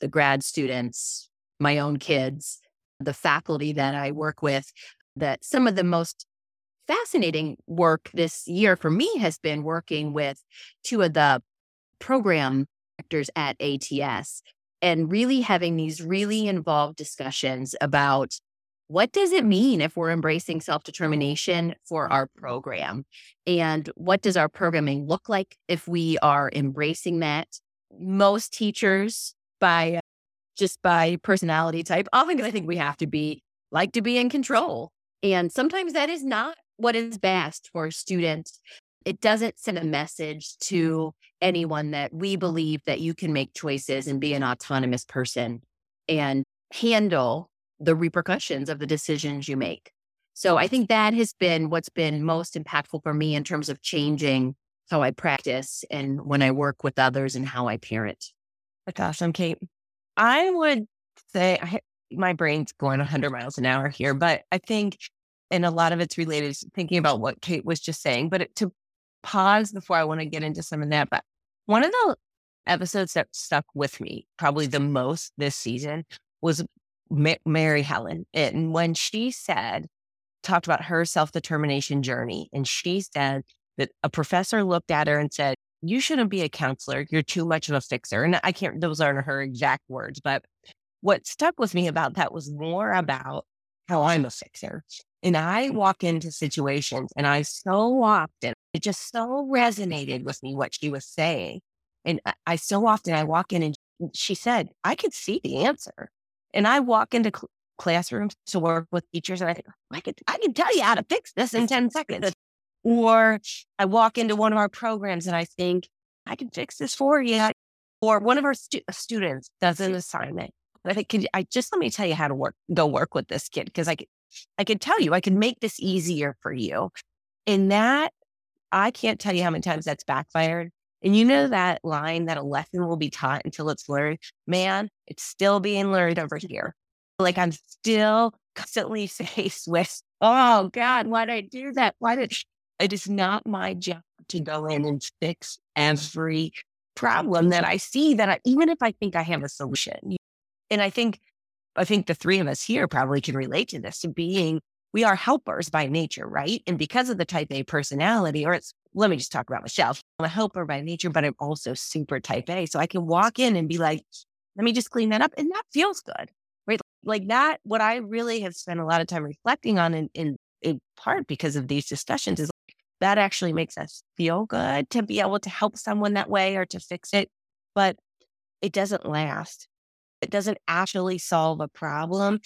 the 0.00 0.08
grad 0.08 0.42
students, 0.44 1.28
my 1.58 1.78
own 1.78 1.98
kids, 1.98 2.60
the 3.00 3.14
faculty 3.14 3.72
that 3.72 3.94
I 3.94 4.12
work 4.12 4.42
with, 4.42 4.72
that 5.16 5.44
some 5.44 5.66
of 5.66 5.76
the 5.76 5.84
most 5.84 6.26
fascinating 6.86 7.56
work 7.66 8.10
this 8.12 8.46
year 8.46 8.76
for 8.76 8.90
me 8.90 9.18
has 9.18 9.38
been 9.38 9.62
working 9.62 10.12
with 10.12 10.42
two 10.84 11.02
of 11.02 11.14
the 11.14 11.42
program 11.98 12.66
directors 12.98 13.30
at 13.34 13.56
ATS 13.60 14.42
and 14.82 15.10
really 15.10 15.40
having 15.40 15.76
these 15.76 16.02
really 16.02 16.46
involved 16.46 16.96
discussions 16.96 17.74
about 17.80 18.38
what 18.88 19.12
does 19.12 19.32
it 19.32 19.44
mean 19.44 19.80
if 19.80 19.96
we're 19.96 20.10
embracing 20.10 20.60
self 20.60 20.84
determination 20.84 21.74
for 21.84 22.12
our 22.12 22.28
program? 22.36 23.04
And 23.46 23.88
what 23.96 24.22
does 24.22 24.36
our 24.36 24.48
programming 24.48 25.06
look 25.06 25.28
like 25.28 25.56
if 25.68 25.88
we 25.88 26.18
are 26.18 26.50
embracing 26.54 27.20
that? 27.20 27.48
Most 27.98 28.52
teachers, 28.52 29.34
by 29.60 30.00
just 30.56 30.82
by 30.82 31.16
personality 31.22 31.82
type, 31.82 32.08
often 32.12 32.40
I 32.40 32.50
think 32.50 32.66
we 32.66 32.76
have 32.76 32.96
to 32.98 33.06
be 33.06 33.42
like 33.70 33.92
to 33.92 34.02
be 34.02 34.18
in 34.18 34.28
control. 34.28 34.90
And 35.22 35.50
sometimes 35.50 35.94
that 35.94 36.10
is 36.10 36.22
not 36.22 36.56
what 36.76 36.94
is 36.94 37.18
best 37.18 37.70
for 37.72 37.90
students. 37.90 38.60
It 39.04 39.20
doesn't 39.20 39.58
send 39.58 39.78
a 39.78 39.84
message 39.84 40.56
to 40.64 41.12
anyone 41.40 41.90
that 41.92 42.12
we 42.12 42.36
believe 42.36 42.82
that 42.86 43.00
you 43.00 43.14
can 43.14 43.32
make 43.32 43.54
choices 43.54 44.06
and 44.06 44.20
be 44.20 44.34
an 44.34 44.42
autonomous 44.42 45.04
person 45.04 45.62
and 46.08 46.44
handle 46.72 47.48
the 47.80 47.94
repercussions 47.94 48.68
of 48.68 48.78
the 48.78 48.86
decisions 48.86 49.48
you 49.48 49.56
make. 49.56 49.92
So 50.34 50.56
I 50.56 50.66
think 50.66 50.88
that 50.88 51.14
has 51.14 51.32
been 51.32 51.70
what's 51.70 51.88
been 51.88 52.24
most 52.24 52.54
impactful 52.54 53.02
for 53.02 53.14
me 53.14 53.34
in 53.34 53.44
terms 53.44 53.68
of 53.68 53.80
changing 53.82 54.56
how 54.90 55.02
I 55.02 55.12
practice 55.12 55.84
and 55.90 56.26
when 56.26 56.42
I 56.42 56.50
work 56.50 56.82
with 56.84 56.98
others 56.98 57.36
and 57.36 57.46
how 57.46 57.68
I 57.68 57.76
parent. 57.76 58.18
Oh, 58.30 58.34
That's 58.86 59.00
awesome, 59.00 59.32
Kate. 59.32 59.58
I 60.16 60.50
would 60.50 60.86
say 61.32 61.58
I, 61.62 61.80
my 62.10 62.32
brain's 62.32 62.72
going 62.72 62.98
100 62.98 63.30
miles 63.30 63.58
an 63.58 63.66
hour 63.66 63.88
here, 63.88 64.12
but 64.14 64.42
I 64.52 64.58
think, 64.58 64.98
and 65.50 65.64
a 65.64 65.70
lot 65.70 65.92
of 65.92 66.00
it's 66.00 66.18
related 66.18 66.54
to 66.54 66.70
thinking 66.74 66.98
about 66.98 67.20
what 67.20 67.40
Kate 67.40 67.64
was 67.64 67.80
just 67.80 68.02
saying, 68.02 68.28
but 68.28 68.42
it, 68.42 68.54
to 68.56 68.72
pause 69.22 69.72
before 69.72 69.96
I 69.96 70.04
want 70.04 70.20
to 70.20 70.26
get 70.26 70.42
into 70.42 70.62
some 70.62 70.82
of 70.82 70.90
that. 70.90 71.10
But 71.10 71.24
one 71.66 71.84
of 71.84 71.90
the 71.90 72.16
episodes 72.66 73.14
that 73.14 73.28
stuck 73.32 73.64
with 73.74 74.00
me 74.00 74.26
probably 74.38 74.66
the 74.66 74.80
most 74.80 75.32
this 75.38 75.54
season 75.56 76.04
was 76.40 76.64
Ma- 77.10 77.34
Mary 77.44 77.82
Helen. 77.82 78.26
And 78.32 78.72
when 78.72 78.94
she 78.94 79.30
said, 79.30 79.86
talked 80.42 80.66
about 80.66 80.84
her 80.84 81.04
self 81.04 81.32
determination 81.32 82.02
journey, 82.02 82.48
and 82.52 82.66
she 82.68 83.00
said 83.00 83.42
that 83.78 83.90
a 84.02 84.10
professor 84.10 84.62
looked 84.62 84.90
at 84.90 85.08
her 85.08 85.18
and 85.18 85.32
said, 85.32 85.56
You 85.82 86.00
shouldn't 86.00 86.30
be 86.30 86.42
a 86.42 86.48
counselor. 86.48 87.06
You're 87.10 87.22
too 87.22 87.44
much 87.44 87.68
of 87.68 87.74
a 87.74 87.80
fixer. 87.80 88.22
And 88.22 88.38
I 88.44 88.52
can't, 88.52 88.80
those 88.80 89.00
aren't 89.00 89.24
her 89.24 89.42
exact 89.42 89.82
words, 89.88 90.20
but 90.20 90.44
what 91.00 91.26
stuck 91.26 91.58
with 91.58 91.74
me 91.74 91.86
about 91.86 92.14
that 92.14 92.32
was 92.32 92.50
more 92.50 92.92
about 92.92 93.44
how 93.88 94.02
I'm 94.02 94.24
a 94.24 94.30
fixer. 94.30 94.82
And 95.22 95.36
I 95.36 95.70
walk 95.70 96.04
into 96.04 96.30
situations 96.30 97.10
and 97.16 97.26
I 97.26 97.42
so 97.42 98.02
often, 98.02 98.54
it 98.72 98.82
just 98.82 99.10
so 99.10 99.48
resonated 99.50 100.24
with 100.24 100.42
me 100.42 100.54
what 100.54 100.74
she 100.74 100.90
was 100.90 101.06
saying. 101.06 101.60
And 102.04 102.20
I, 102.24 102.34
I 102.46 102.56
so 102.56 102.86
often 102.86 103.14
I 103.14 103.24
walk 103.24 103.52
in 103.52 103.62
and 103.62 103.76
she 104.14 104.34
said, 104.34 104.68
I 104.82 104.94
could 104.94 105.14
see 105.14 105.40
the 105.42 105.64
answer. 105.64 106.10
And 106.54 106.66
I 106.66 106.80
walk 106.80 107.12
into 107.12 107.30
cl- 107.34 107.50
classrooms 107.76 108.34
to 108.46 108.60
work 108.60 108.86
with 108.92 109.04
teachers 109.12 109.40
and 109.40 109.50
I 109.50 109.54
think, 109.54 109.66
I 109.90 110.00
could, 110.00 110.14
I 110.26 110.38
can 110.38 110.54
tell 110.54 110.74
you 110.74 110.82
how 110.82 110.94
to 110.94 111.04
fix 111.08 111.32
this 111.32 111.52
in 111.52 111.66
10 111.66 111.90
seconds. 111.90 112.32
Or 112.84 113.40
I 113.78 113.84
walk 113.84 114.16
into 114.16 114.36
one 114.36 114.52
of 114.52 114.58
our 114.58 114.68
programs 114.68 115.26
and 115.26 115.36
I 115.36 115.44
think, 115.44 115.88
I 116.26 116.36
can 116.36 116.48
fix 116.48 116.76
this 116.78 116.94
for 116.94 117.20
you. 117.20 117.50
Or 118.00 118.18
one 118.20 118.38
of 118.38 118.44
our 118.44 118.54
stu- 118.54 118.80
uh, 118.88 118.92
students 118.92 119.50
does 119.60 119.80
an 119.80 119.94
assignment. 119.94 120.52
And 120.84 120.92
I 120.92 120.94
think, 120.94 121.08
can 121.08 121.26
I 121.34 121.46
just 121.50 121.72
let 121.72 121.78
me 121.80 121.90
tell 121.90 122.06
you 122.06 122.14
how 122.14 122.28
to 122.28 122.34
work, 122.34 122.54
go 122.72 122.86
work 122.86 123.14
with 123.14 123.28
this 123.28 123.48
kid. 123.48 123.72
Cause 123.74 123.88
I 123.88 123.96
could, 123.96 124.08
I 124.56 124.64
could 124.64 124.80
tell 124.80 125.00
you, 125.00 125.12
I 125.12 125.20
can 125.20 125.38
make 125.38 125.60
this 125.60 125.80
easier 125.80 126.36
for 126.40 126.52
you. 126.52 126.90
And 127.46 127.72
that, 127.72 128.12
I 128.72 128.90
can't 128.90 129.20
tell 129.20 129.34
you 129.34 129.42
how 129.42 129.50
many 129.50 129.62
times 129.62 129.84
that's 129.84 130.04
backfired. 130.04 130.70
And 131.04 131.14
you 131.14 131.26
know 131.26 131.48
that 131.48 131.84
line 131.84 132.24
that 132.26 132.38
a 132.38 132.42
lesson 132.42 132.86
will 132.86 132.96
be 132.96 133.10
taught 133.10 133.42
until 133.44 133.68
it's 133.68 133.88
learned? 133.90 134.18
Man, 134.46 134.88
it's 135.06 135.22
still 135.22 135.60
being 135.60 135.92
learned 135.92 136.18
over 136.18 136.38
here. 136.38 136.74
Like 137.18 137.36
I'm 137.36 137.52
still 137.52 138.34
constantly 138.56 139.06
faced 139.08 139.68
with, 139.68 140.02
oh 140.22 140.70
God, 140.72 141.06
why 141.06 141.26
did 141.26 141.32
I 141.32 141.40
do 141.42 141.72
that? 141.72 141.94
Why 141.98 142.16
did 142.16 142.32
it 142.80 142.92
is 142.92 143.08
not 143.08 143.46
my 143.46 143.74
job 143.74 144.00
to 144.28 144.40
go 144.40 144.66
in 144.66 144.84
and 144.84 145.02
fix 145.20 145.58
every 145.76 146.52
problem 146.94 147.50
that 147.50 147.64
I 147.64 147.76
see 147.76 148.14
that 148.14 148.28
I, 148.28 148.40
even 148.44 148.68
if 148.68 148.78
I 148.80 148.92
think 148.92 149.16
I 149.16 149.22
have 149.22 149.42
a 149.42 149.48
solution. 149.48 150.16
And 150.70 150.80
I 150.80 150.90
think, 150.90 151.20
I 151.76 151.84
think 151.84 152.06
the 152.06 152.14
three 152.14 152.38
of 152.38 152.46
us 152.46 152.62
here 152.62 152.88
probably 152.88 153.20
can 153.20 153.36
relate 153.36 153.68
to 153.68 153.80
this 153.80 154.00
to 154.00 154.08
being, 154.08 154.60
we 154.92 155.04
are 155.04 155.16
helpers 155.16 155.68
by 155.70 155.86
nature, 155.86 156.26
right? 156.26 156.62
And 156.66 156.78
because 156.78 157.10
of 157.10 157.18
the 157.18 157.24
type 157.24 157.48
A 157.50 157.64
personality, 157.64 158.46
or 158.46 158.54
it's 158.54 158.72
let 158.94 159.10
me 159.10 159.16
just 159.16 159.32
talk 159.32 159.48
about 159.50 159.62
myself. 159.62 160.00
I'm 160.18 160.26
a 160.26 160.28
helper 160.28 160.64
by 160.64 160.80
nature, 160.80 161.10
but 161.10 161.24
I'm 161.24 161.34
also 161.38 161.74
super 161.74 162.20
type 162.20 162.48
A. 162.48 162.66
So 162.66 162.78
I 162.78 162.86
can 162.86 163.06
walk 163.06 163.38
in 163.38 163.56
and 163.56 163.68
be 163.68 163.78
like, 163.78 164.02
let 164.56 164.64
me 164.64 164.72
just 164.72 164.90
clean 164.90 165.10
that 165.10 165.20
up. 165.20 165.32
And 165.36 165.50
that 165.50 165.62
feels 165.72 166.00
good. 166.00 166.30
Right. 166.66 166.80
Like 167.04 167.28
that, 167.28 167.58
what 167.64 167.80
I 167.80 167.96
really 167.96 168.40
have 168.40 168.54
spent 168.54 168.80
a 168.80 168.84
lot 168.86 169.00
of 169.00 169.06
time 169.06 169.24
reflecting 169.24 169.78
on 169.78 169.94
in, 169.94 170.08
in, 170.14 170.36
in 170.62 170.78
part 170.96 171.26
because 171.26 171.56
of 171.56 171.68
these 171.68 171.86
discussions 171.86 172.40
is 172.40 172.50
like, 172.68 172.76
that 173.00 173.18
actually 173.18 173.52
makes 173.52 173.76
us 173.76 174.02
feel 174.16 174.46
good 174.46 174.88
to 174.90 175.02
be 175.02 175.20
able 175.20 175.40
to 175.40 175.50
help 175.50 175.76
someone 175.76 176.14
that 176.14 176.30
way 176.30 176.56
or 176.56 176.64
to 176.66 176.80
fix 176.80 177.12
it. 177.12 177.28
But 177.74 177.96
it 178.62 178.72
doesn't 178.72 179.04
last. 179.04 179.68
It 180.22 180.30
doesn't 180.30 180.58
actually 180.68 181.18
solve 181.18 181.60
a 181.60 181.68
problem. 181.68 182.40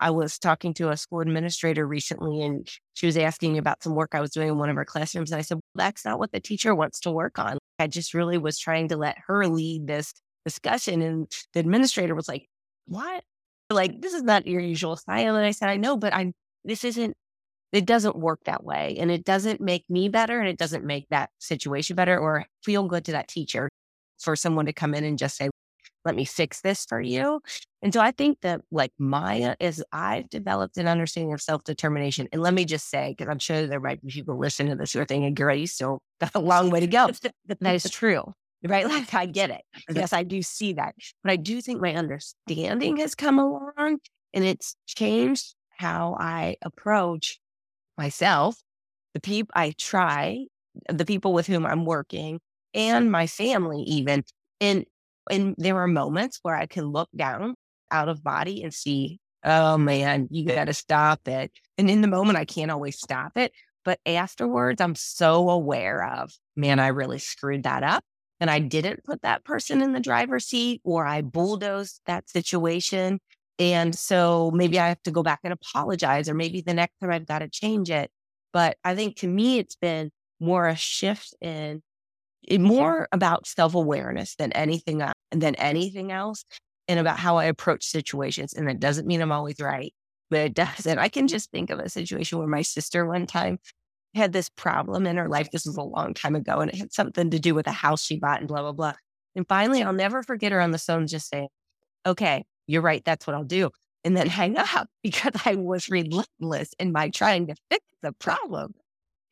I 0.00 0.10
was 0.10 0.38
talking 0.38 0.74
to 0.74 0.90
a 0.90 0.96
school 0.96 1.20
administrator 1.20 1.86
recently 1.86 2.42
and 2.42 2.68
she 2.94 3.06
was 3.06 3.16
asking 3.16 3.58
about 3.58 3.82
some 3.82 3.94
work 3.94 4.10
I 4.14 4.20
was 4.20 4.30
doing 4.30 4.48
in 4.48 4.58
one 4.58 4.70
of 4.70 4.76
her 4.76 4.84
classrooms. 4.84 5.32
And 5.32 5.38
I 5.38 5.42
said, 5.42 5.56
well, 5.56 5.86
that's 5.86 6.04
not 6.04 6.18
what 6.18 6.32
the 6.32 6.40
teacher 6.40 6.74
wants 6.74 7.00
to 7.00 7.10
work 7.10 7.38
on. 7.38 7.58
I 7.78 7.86
just 7.86 8.14
really 8.14 8.38
was 8.38 8.58
trying 8.58 8.88
to 8.88 8.96
let 8.96 9.16
her 9.26 9.46
lead 9.46 9.86
this 9.86 10.12
discussion. 10.44 11.02
And 11.02 11.30
the 11.52 11.60
administrator 11.60 12.14
was 12.14 12.28
like, 12.28 12.46
what? 12.86 13.24
Like, 13.70 14.00
this 14.00 14.14
is 14.14 14.22
not 14.22 14.46
your 14.46 14.60
usual 14.60 14.96
style. 14.96 15.36
And 15.36 15.44
I 15.44 15.50
said, 15.50 15.68
I 15.68 15.76
know, 15.76 15.96
but 15.96 16.14
I'm, 16.14 16.32
this 16.64 16.84
isn't, 16.84 17.14
it 17.72 17.84
doesn't 17.84 18.16
work 18.16 18.40
that 18.44 18.64
way. 18.64 18.96
And 18.98 19.10
it 19.10 19.24
doesn't 19.24 19.60
make 19.60 19.84
me 19.90 20.08
better 20.08 20.38
and 20.40 20.48
it 20.48 20.58
doesn't 20.58 20.84
make 20.84 21.06
that 21.10 21.30
situation 21.38 21.96
better 21.96 22.18
or 22.18 22.46
feel 22.64 22.88
good 22.88 23.04
to 23.06 23.12
that 23.12 23.28
teacher 23.28 23.68
for 24.18 24.36
someone 24.36 24.66
to 24.66 24.72
come 24.72 24.94
in 24.94 25.04
and 25.04 25.18
just 25.18 25.36
say, 25.36 25.50
let 26.04 26.14
me 26.14 26.24
fix 26.24 26.60
this 26.62 26.86
for 26.86 27.00
you. 27.00 27.40
And 27.80 27.94
so 27.94 28.00
I 28.00 28.10
think 28.10 28.40
that 28.40 28.60
like 28.72 28.92
Maya 28.98 29.54
is 29.60 29.84
I've 29.92 30.28
developed 30.30 30.76
an 30.78 30.88
understanding 30.88 31.32
of 31.32 31.40
self-determination. 31.40 32.28
And 32.32 32.42
let 32.42 32.52
me 32.52 32.64
just 32.64 32.90
say, 32.90 33.14
because 33.16 33.30
I'm 33.30 33.38
sure 33.38 33.66
there 33.66 33.80
might 33.80 34.04
be 34.04 34.10
people 34.10 34.38
listening 34.38 34.70
to 34.70 34.76
this 34.76 34.92
who 34.92 35.00
are 35.00 35.04
thinking, 35.04 35.32
girl, 35.34 35.54
you 35.54 35.66
still 35.66 36.02
got 36.20 36.32
a 36.34 36.40
long 36.40 36.70
way 36.70 36.80
to 36.80 36.86
go. 36.86 37.08
that 37.46 37.74
is 37.74 37.88
true. 37.90 38.32
Right. 38.66 38.86
Like 38.88 39.14
I 39.14 39.26
get 39.26 39.50
it. 39.50 39.62
Yes, 39.90 40.12
I 40.12 40.24
do 40.24 40.42
see 40.42 40.72
that. 40.74 40.94
But 41.22 41.30
I 41.30 41.36
do 41.36 41.60
think 41.60 41.80
my 41.80 41.94
understanding 41.94 42.96
has 42.96 43.14
come 43.14 43.38
along 43.38 43.98
and 44.34 44.44
it's 44.44 44.74
changed 44.86 45.54
how 45.70 46.16
I 46.18 46.56
approach 46.62 47.38
myself, 47.96 48.56
the 49.14 49.20
people 49.20 49.52
I 49.54 49.74
try, 49.78 50.46
the 50.88 51.04
people 51.04 51.32
with 51.32 51.46
whom 51.46 51.64
I'm 51.64 51.84
working, 51.84 52.40
and 52.74 53.10
my 53.12 53.28
family, 53.28 53.82
even. 53.82 54.24
And 54.60 54.84
and 55.30 55.54
there 55.58 55.76
are 55.76 55.86
moments 55.86 56.40
where 56.42 56.56
I 56.56 56.66
can 56.66 56.86
look 56.86 57.08
down 57.14 57.54
out 57.90 58.08
of 58.08 58.22
body 58.22 58.62
and 58.62 58.72
see, 58.72 59.20
oh 59.44 59.78
man, 59.78 60.28
you 60.30 60.44
got 60.44 60.66
to 60.66 60.74
stop 60.74 61.26
it. 61.28 61.52
And 61.76 61.90
in 61.90 62.00
the 62.00 62.08
moment, 62.08 62.38
I 62.38 62.44
can't 62.44 62.70
always 62.70 62.98
stop 62.98 63.32
it. 63.36 63.52
But 63.84 64.00
afterwards, 64.04 64.80
I'm 64.80 64.94
so 64.94 65.48
aware 65.48 66.04
of, 66.04 66.32
man, 66.56 66.78
I 66.78 66.88
really 66.88 67.18
screwed 67.18 67.62
that 67.62 67.82
up. 67.82 68.04
And 68.40 68.50
I 68.50 68.60
didn't 68.60 69.04
put 69.04 69.22
that 69.22 69.44
person 69.44 69.82
in 69.82 69.92
the 69.92 70.00
driver's 70.00 70.46
seat 70.46 70.80
or 70.84 71.04
I 71.06 71.22
bulldozed 71.22 72.00
that 72.06 72.28
situation. 72.30 73.18
And 73.58 73.94
so 73.94 74.52
maybe 74.54 74.78
I 74.78 74.88
have 74.88 75.02
to 75.02 75.10
go 75.10 75.24
back 75.24 75.40
and 75.42 75.52
apologize, 75.52 76.28
or 76.28 76.34
maybe 76.34 76.60
the 76.60 76.74
next 76.74 76.94
time 77.00 77.10
I've 77.10 77.26
got 77.26 77.40
to 77.40 77.48
change 77.48 77.90
it. 77.90 78.10
But 78.52 78.76
I 78.84 78.94
think 78.94 79.16
to 79.18 79.26
me, 79.26 79.58
it's 79.58 79.74
been 79.74 80.12
more 80.38 80.68
a 80.68 80.76
shift 80.76 81.34
in 81.40 81.82
it, 82.44 82.60
more 82.60 83.08
about 83.12 83.46
self 83.46 83.74
awareness 83.74 84.36
than 84.36 84.52
anything 84.52 85.02
uh, 85.02 85.12
than 85.32 85.54
anything 85.56 86.12
else 86.12 86.44
and 86.88 86.98
about 86.98 87.18
how 87.18 87.36
I 87.36 87.44
approach 87.44 87.84
situations. 87.84 88.54
And 88.54 88.66
that 88.68 88.80
doesn't 88.80 89.06
mean 89.06 89.20
I'm 89.20 89.32
always 89.32 89.60
right, 89.60 89.94
but 90.30 90.40
it 90.40 90.54
does. 90.54 90.86
And 90.86 90.98
I 90.98 91.08
can 91.08 91.28
just 91.28 91.50
think 91.50 91.70
of 91.70 91.78
a 91.78 91.88
situation 91.88 92.38
where 92.38 92.48
my 92.48 92.62
sister 92.62 93.06
one 93.06 93.26
time 93.26 93.58
had 94.14 94.32
this 94.32 94.48
problem 94.48 95.06
in 95.06 95.16
her 95.16 95.28
life. 95.28 95.50
This 95.50 95.66
was 95.66 95.76
a 95.76 95.82
long 95.82 96.14
time 96.14 96.34
ago, 96.34 96.60
and 96.60 96.70
it 96.70 96.76
had 96.76 96.92
something 96.92 97.30
to 97.30 97.38
do 97.38 97.54
with 97.54 97.66
a 97.66 97.72
house 97.72 98.02
she 98.02 98.18
bought 98.18 98.40
and 98.40 98.48
blah, 98.48 98.62
blah, 98.62 98.72
blah. 98.72 98.94
And 99.36 99.46
finally, 99.46 99.82
I'll 99.82 99.92
never 99.92 100.22
forget 100.22 100.50
her 100.50 100.60
on 100.60 100.70
the 100.70 100.78
phone 100.78 101.06
just 101.06 101.28
saying, 101.28 101.48
Okay, 102.06 102.44
you're 102.66 102.82
right. 102.82 103.04
That's 103.04 103.26
what 103.26 103.36
I'll 103.36 103.44
do. 103.44 103.70
And 104.04 104.16
then 104.16 104.26
hang 104.28 104.56
up 104.56 104.88
because 105.02 105.32
I 105.44 105.56
was 105.56 105.88
relentless 105.88 106.74
in 106.78 106.92
my 106.92 107.10
trying 107.10 107.46
to 107.48 107.54
fix 107.70 107.84
the 108.02 108.12
problem. 108.12 108.74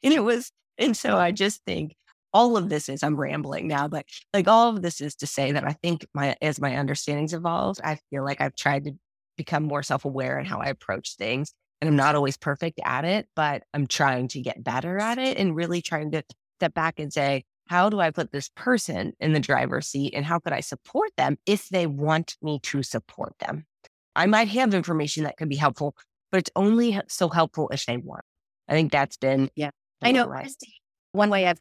And 0.02 0.12
it 0.12 0.20
was, 0.20 0.52
and 0.78 0.96
so 0.96 1.16
I 1.16 1.32
just 1.32 1.64
think 1.64 1.96
all 2.32 2.56
of 2.56 2.68
this 2.68 2.88
is 2.88 3.02
i'm 3.02 3.16
rambling 3.16 3.66
now 3.66 3.88
but 3.88 4.04
like 4.34 4.48
all 4.48 4.68
of 4.68 4.82
this 4.82 5.00
is 5.00 5.14
to 5.14 5.26
say 5.26 5.52
that 5.52 5.64
i 5.64 5.72
think 5.82 6.06
my 6.14 6.36
as 6.42 6.60
my 6.60 6.76
understandings 6.76 7.34
evolved 7.34 7.80
i 7.84 7.98
feel 8.10 8.24
like 8.24 8.40
i've 8.40 8.56
tried 8.56 8.84
to 8.84 8.92
become 9.36 9.64
more 9.64 9.82
self-aware 9.82 10.38
in 10.38 10.44
how 10.44 10.58
i 10.58 10.66
approach 10.66 11.16
things 11.16 11.52
and 11.80 11.88
i'm 11.88 11.96
not 11.96 12.14
always 12.14 12.36
perfect 12.36 12.80
at 12.84 13.04
it 13.04 13.28
but 13.34 13.62
i'm 13.74 13.86
trying 13.86 14.28
to 14.28 14.40
get 14.40 14.62
better 14.62 14.98
at 14.98 15.18
it 15.18 15.38
and 15.38 15.56
really 15.56 15.82
trying 15.82 16.10
to 16.10 16.22
step 16.58 16.74
back 16.74 16.98
and 16.98 17.12
say 17.12 17.44
how 17.68 17.90
do 17.90 18.00
i 18.00 18.10
put 18.10 18.32
this 18.32 18.48
person 18.56 19.12
in 19.20 19.32
the 19.32 19.40
driver's 19.40 19.88
seat 19.88 20.14
and 20.14 20.24
how 20.24 20.38
could 20.38 20.52
i 20.52 20.60
support 20.60 21.10
them 21.16 21.36
if 21.46 21.68
they 21.68 21.86
want 21.86 22.36
me 22.42 22.58
to 22.62 22.82
support 22.82 23.34
them? 23.40 23.66
I 24.14 24.24
might 24.26 24.48
have 24.48 24.72
information 24.72 25.24
that 25.24 25.36
could 25.36 25.48
be 25.48 25.56
helpful 25.56 25.94
but 26.30 26.38
it's 26.38 26.50
only 26.56 27.00
so 27.08 27.28
helpful 27.28 27.68
if 27.70 27.86
they 27.86 27.96
want. 27.96 28.22
I 28.68 28.72
think 28.72 28.92
that's 28.92 29.16
been 29.16 29.50
yeah. 29.54 29.70
i 30.02 30.12
know 30.12 30.26
right. 30.26 30.50
one 31.12 31.30
way 31.30 31.46
i've 31.46 31.60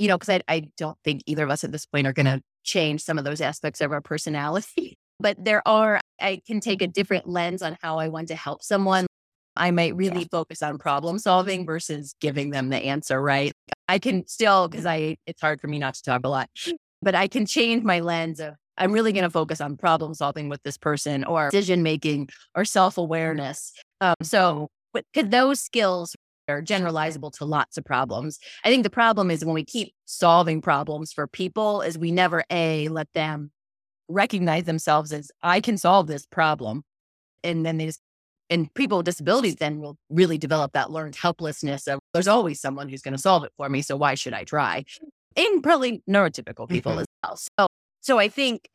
you 0.00 0.08
know, 0.08 0.16
because 0.16 0.30
I, 0.30 0.40
I 0.48 0.62
don't 0.78 0.96
think 1.04 1.22
either 1.26 1.44
of 1.44 1.50
us 1.50 1.62
at 1.62 1.72
this 1.72 1.84
point 1.84 2.06
are 2.06 2.14
going 2.14 2.24
to 2.24 2.40
change 2.64 3.02
some 3.02 3.18
of 3.18 3.24
those 3.24 3.42
aspects 3.42 3.80
of 3.80 3.92
our 3.92 4.00
personality. 4.00 4.96
But 5.22 5.36
there 5.44 5.60
are, 5.68 6.00
I 6.18 6.40
can 6.46 6.60
take 6.60 6.80
a 6.80 6.86
different 6.86 7.28
lens 7.28 7.60
on 7.60 7.76
how 7.82 7.98
I 7.98 8.08
want 8.08 8.28
to 8.28 8.34
help 8.34 8.62
someone. 8.62 9.06
I 9.54 9.70
might 9.70 9.94
really 9.94 10.20
yeah. 10.20 10.28
focus 10.30 10.62
on 10.62 10.78
problem 10.78 11.18
solving 11.18 11.66
versus 11.66 12.14
giving 12.22 12.52
them 12.52 12.70
the 12.70 12.78
answer, 12.78 13.20
right? 13.20 13.52
I 13.86 13.98
can 13.98 14.26
still, 14.26 14.66
because 14.66 14.86
I, 14.86 15.18
it's 15.26 15.42
hard 15.42 15.60
for 15.60 15.66
me 15.66 15.78
not 15.78 15.92
to 15.92 16.02
talk 16.02 16.22
a 16.24 16.28
lot, 16.30 16.48
but 17.02 17.14
I 17.14 17.28
can 17.28 17.44
change 17.44 17.84
my 17.84 18.00
lens 18.00 18.40
of, 18.40 18.54
I'm 18.78 18.92
really 18.92 19.12
going 19.12 19.24
to 19.24 19.30
focus 19.30 19.60
on 19.60 19.76
problem 19.76 20.14
solving 20.14 20.48
with 20.48 20.62
this 20.62 20.78
person 20.78 21.22
or 21.24 21.50
decision 21.50 21.82
making 21.82 22.30
or 22.54 22.64
self 22.64 22.96
awareness. 22.96 23.74
Um, 24.00 24.14
so, 24.22 24.68
because 24.94 25.28
those 25.28 25.60
skills 25.60 26.16
are 26.50 26.62
generalizable 26.62 27.32
to 27.38 27.44
lots 27.44 27.78
of 27.78 27.84
problems. 27.84 28.38
I 28.64 28.68
think 28.68 28.82
the 28.82 28.90
problem 28.90 29.30
is 29.30 29.44
when 29.44 29.54
we 29.54 29.64
keep 29.64 29.94
solving 30.04 30.60
problems 30.60 31.12
for 31.12 31.26
people 31.26 31.80
is 31.82 31.96
we 31.96 32.10
never 32.10 32.44
a 32.50 32.88
let 32.88 33.12
them 33.12 33.50
recognize 34.08 34.64
themselves 34.64 35.12
as 35.12 35.30
I 35.42 35.60
can 35.60 35.78
solve 35.78 36.06
this 36.06 36.26
problem. 36.26 36.82
And 37.42 37.64
then 37.64 37.78
they 37.78 37.86
just 37.86 38.00
and 38.50 38.72
people 38.74 38.98
with 38.98 39.06
disabilities 39.06 39.56
then 39.56 39.78
will 39.80 39.96
really 40.10 40.36
develop 40.36 40.72
that 40.72 40.90
learned 40.90 41.14
helplessness 41.14 41.86
of 41.86 42.00
there's 42.12 42.26
always 42.26 42.60
someone 42.60 42.88
who's 42.88 43.00
going 43.00 43.14
to 43.14 43.18
solve 43.18 43.44
it 43.44 43.52
for 43.56 43.68
me. 43.68 43.80
So 43.80 43.96
why 43.96 44.16
should 44.16 44.34
I 44.34 44.42
try? 44.42 44.84
And 45.36 45.62
probably 45.62 46.02
neurotypical 46.10 46.68
people 46.68 46.92
mm-hmm. 46.92 47.00
as 47.00 47.06
well. 47.22 47.36
So 47.36 47.66
so 48.00 48.18
I 48.18 48.28
think 48.28 48.68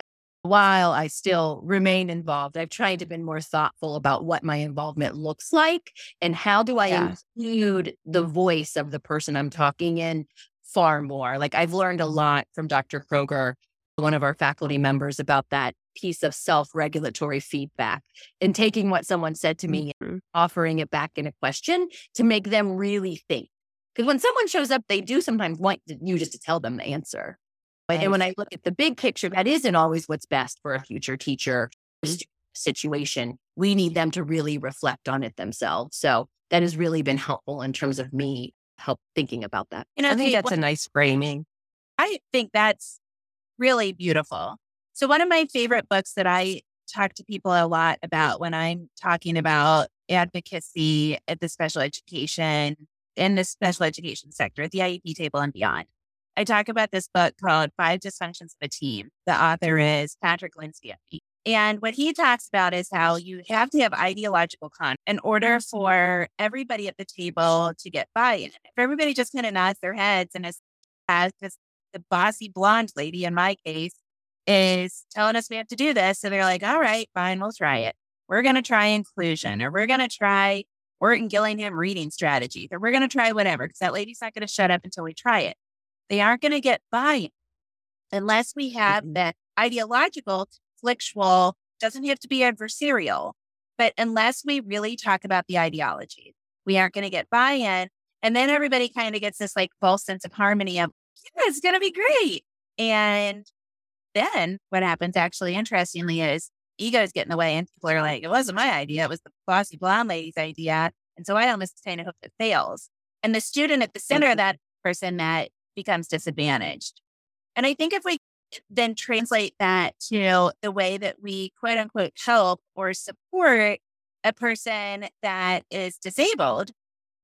while 0.46 0.92
I 0.92 1.08
still 1.08 1.62
remain 1.64 2.10
involved, 2.10 2.58
I've 2.58 2.70
tried 2.70 3.00
to 3.00 3.06
be 3.06 3.18
more 3.18 3.42
thoughtful 3.42 3.96
about 3.96 4.26
what 4.26 4.44
my 4.44 4.58
involvement 4.58 5.16
looks 5.16 5.52
like 5.52 5.92
and 6.22 6.36
how 6.36 6.64
do 6.64 6.78
I 6.78 6.88
yeah. 6.88 7.16
include 7.36 7.96
the 8.06 8.24
voice 8.24 8.76
of 8.76 8.92
the 8.92 9.00
person 9.00 9.36
I'm 9.36 9.50
talking 9.50 9.98
in 9.98 10.26
far 10.64 11.02
more. 11.02 11.38
Like 11.38 11.56
I've 11.56 11.74
learned 11.74 12.02
a 12.02 12.06
lot 12.06 12.48
from 12.54 12.68
Dr. 12.68 13.00
Kroger, 13.00 13.54
one 13.96 14.14
of 14.14 14.24
our 14.24 14.34
faculty 14.34 14.78
members, 14.78 15.20
about 15.20 15.46
that 15.50 15.74
piece 15.96 16.24
of 16.24 16.36
self-regulatory 16.36 17.40
feedback 17.40 18.04
and 18.42 18.54
taking 18.54 18.90
what 18.90 19.06
someone 19.06 19.36
said 19.36 19.58
to 19.60 19.68
me 19.68 19.94
mm-hmm. 20.02 20.14
and 20.14 20.22
offering 20.34 20.80
it 20.80 20.90
back 20.90 21.12
in 21.16 21.26
a 21.26 21.32
question 21.42 21.88
to 22.14 22.24
make 22.24 22.50
them 22.50 22.76
really 22.76 23.22
think. 23.30 23.48
Because 23.96 24.08
when 24.08 24.20
someone 24.20 24.48
shows 24.48 24.72
up, 24.72 24.84
they 24.90 25.00
do 25.00 25.22
sometimes 25.22 25.58
want 25.58 25.82
you 25.88 26.18
just 26.18 26.34
to 26.34 26.40
tell 26.40 26.60
them 26.60 26.76
the 26.76 26.84
answer. 26.84 27.38
Right. 27.90 28.02
And 28.02 28.12
when 28.12 28.22
I 28.22 28.34
look 28.38 28.48
at 28.52 28.64
the 28.64 28.72
big 28.72 28.98
picture, 28.98 29.30
that 29.30 29.48
isn't 29.48 29.76
always 29.76 30.08
what's 30.08 30.26
best 30.26 30.60
for 30.62 30.74
a 30.74 30.80
future 30.80 31.18
teacher 31.18 31.70
mm-hmm. 32.04 32.16
situation. 32.56 33.38
We 33.56 33.76
need 33.76 33.94
them 33.94 34.12
to 34.12 34.24
really 34.24 34.58
reflect 34.58 35.08
on 35.08 35.24
it 35.24 35.36
themselves. 35.36 35.98
So 35.98 36.28
that 36.50 36.64
has 36.64 36.78
really 36.78 37.04
been 37.04 37.18
helpful 37.18 37.62
in 37.62 37.74
terms 37.74 38.00
of 38.00 38.12
me 38.12 38.54
help 38.78 39.00
thinking 39.16 39.44
about 39.44 39.70
that. 39.70 39.88
You 39.96 40.04
know, 40.04 40.12
I 40.12 40.16
think 40.16 40.34
that's 40.34 40.52
a 40.52 40.58
nice 40.58 40.88
framing. 40.92 41.46
I 41.98 42.20
think 42.34 42.52
that's 42.54 43.00
really 43.58 43.94
beautiful. 43.94 44.58
So 44.94 45.08
one 45.08 45.22
of 45.22 45.30
my 45.30 45.46
favorite 45.52 45.88
books 45.88 46.14
that 46.14 46.28
I 46.28 46.62
talk 46.94 47.14
to 47.16 47.24
people 47.24 47.52
a 47.52 47.68
lot 47.68 48.00
about 48.04 48.40
when 48.40 48.54
I'm 48.54 48.90
talking 49.02 49.38
about 49.38 49.88
advocacy 50.10 51.18
at 51.28 51.40
the 51.40 51.50
special 51.50 51.82
education 51.82 52.88
in 53.16 53.36
the 53.36 53.44
special 53.44 53.86
education 53.86 54.32
sector, 54.32 54.64
at 54.64 54.72
the 54.72 54.80
IEP 54.80 55.16
table 55.16 55.40
and 55.40 55.54
beyond, 55.54 55.86
I 56.38 56.44
talk 56.44 56.68
about 56.68 56.92
this 56.92 57.08
book 57.14 57.34
called 57.42 57.72
Five 57.78 58.02
Dysfunctions 58.02 58.56
of 58.56 58.58
a 58.62 58.68
Team. 58.68 59.10
The 59.26 59.42
author 59.42 59.78
is 59.78 60.18
Patrick 60.22 60.54
Lencioni. 60.56 61.20
And 61.46 61.82
what 61.82 61.94
he 61.94 62.12
talks 62.12 62.48
about 62.48 62.74
is 62.74 62.90
how 62.92 63.16
you 63.16 63.42
have 63.50 63.70
to 63.70 63.80
have 63.80 63.94
ideological 63.94 64.70
con 64.70 64.96
in 65.06 65.20
order 65.20 65.60
for 65.60 66.28
everybody 66.40 66.88
at 66.88 66.98
the 66.98 67.06
table 67.06 67.72
to 67.78 67.90
get 67.90 68.10
buy-in. 68.16 68.50
If 68.50 68.72
everybody 68.78 69.14
just 69.14 69.32
kind 69.32 69.46
of 69.46 69.54
nods 69.54 69.80
their 69.80 69.94
heads 69.94 70.32
and 70.36 70.46
is 70.46 70.60
as 71.08 71.32
just 71.42 71.58
the 71.94 72.04
bossy 72.10 72.50
blonde 72.50 72.92
lady 72.96 73.24
in 73.26 73.34
my 73.34 73.56
case 73.64 73.96
is 74.48 75.06
telling 75.12 75.36
us 75.36 75.50
we 75.50 75.56
have 75.56 75.68
to 75.68 75.76
do 75.76 75.94
this. 75.94 76.20
So 76.20 76.30
they're 76.30 76.44
like, 76.44 76.64
all 76.64 76.80
right, 76.80 77.08
fine, 77.14 77.40
we'll 77.40 77.52
try 77.52 77.78
it. 77.78 77.96
We're 78.28 78.42
going 78.42 78.56
to 78.56 78.62
try 78.62 78.88
inclusion 78.88 79.62
or 79.62 79.72
we're 79.72 79.88
going 79.88 80.00
to 80.00 80.10
try 80.10 80.64
Orton 81.00 81.28
Gillingham 81.28 81.76
reading 81.76 82.10
strategy 82.10 82.68
or 82.72 82.80
we're 82.80 82.92
going 82.92 83.02
to 83.02 83.08
try 83.08 83.32
whatever 83.32 83.66
because 83.68 83.80
that 83.80 83.94
lady's 83.94 84.20
not 84.22 84.34
going 84.34 84.46
to 84.46 84.52
shut 84.52 84.72
up 84.72 84.82
until 84.84 85.04
we 85.04 85.14
try 85.14 85.42
it. 85.42 85.56
They 86.10 86.22
aren't 86.22 86.42
going 86.42 86.52
to 86.52 86.62
get 86.62 86.82
buy 86.92 87.16
in 87.16 87.30
unless 88.12 88.54
we 88.56 88.72
have 88.72 89.04
mm-hmm. 89.04 89.14
that 89.14 89.36
ideological, 89.60 90.48
conflictual, 90.84 91.54
doesn't 91.80 92.06
have 92.06 92.20
to 92.20 92.28
be 92.28 92.40
adversarial, 92.40 93.34
but 93.78 93.94
unless 93.98 94.44
we 94.46 94.60
really 94.60 94.96
talk 94.96 95.26
about 95.26 95.46
the 95.48 95.60
ideology, 95.60 96.36
we 96.66 96.78
aren't 96.78 96.94
going 96.94 97.04
to 97.04 97.10
get 97.10 97.30
buy 97.30 97.54
in. 97.54 97.90
And 98.22 98.36
then 98.36 98.50
everybody 98.50 98.90
kind 98.90 99.16
of 99.16 99.22
gets 99.22 99.38
this 99.38 99.56
like 99.56 99.70
false 99.82 100.04
sense 100.04 100.26
of 100.26 100.34
harmony 100.34 100.80
of, 100.80 100.92
yeah, 101.36 101.44
it's 101.46 101.60
going 101.60 101.76
to 101.76 101.80
be 101.80 101.92
great. 101.92 102.44
And 102.78 103.46
then 104.14 104.60
what 104.70 104.84
happens 104.84 105.16
actually, 105.16 105.56
interestingly, 105.56 106.22
is 106.22 106.50
egos 106.78 107.12
get 107.12 107.26
in 107.26 107.30
the 107.30 107.38
way 107.38 107.56
and 107.56 107.68
people 107.68 107.90
are 107.90 108.02
like, 108.02 108.24
it 108.24 108.30
wasn't 108.30 108.56
my 108.56 108.72
idea. 108.72 109.04
It 109.04 109.10
was 109.10 109.22
the 109.22 109.32
bossy 109.46 109.78
blonde 109.78 110.10
lady's 110.10 110.38
idea. 110.38 110.92
And 111.18 111.26
so 111.26 111.36
I 111.36 111.50
almost 111.50 111.82
kind 111.86 112.00
of 112.00 112.08
hope 112.08 112.16
it 112.24 112.34
fails. 112.40 112.90
And 113.22 113.36
the 113.36 113.42
student 113.42 113.84
at 113.84 113.94
the 113.94 114.00
center 114.00 114.30
of 114.30 114.38
that 114.38 114.58
person 114.84 115.18
that 115.18 115.50
becomes 115.76 116.08
disadvantaged. 116.08 117.02
And 117.56 117.66
I 117.66 117.74
think 117.74 117.94
if 117.94 118.04
we 118.04 118.18
then 118.70 118.96
translate 118.96 119.56
that 119.60 120.00
to 120.12 120.52
the 120.62 120.72
way 120.72 120.98
that 120.98 121.18
we 121.22 121.52
quote 121.60 121.78
unquote 121.78 122.14
help 122.26 122.62
or 122.76 122.94
support 122.94 123.80
a 124.24 124.34
person 124.34 125.08
that 125.22 125.64
is 125.70 125.98
disabled, 125.98 126.72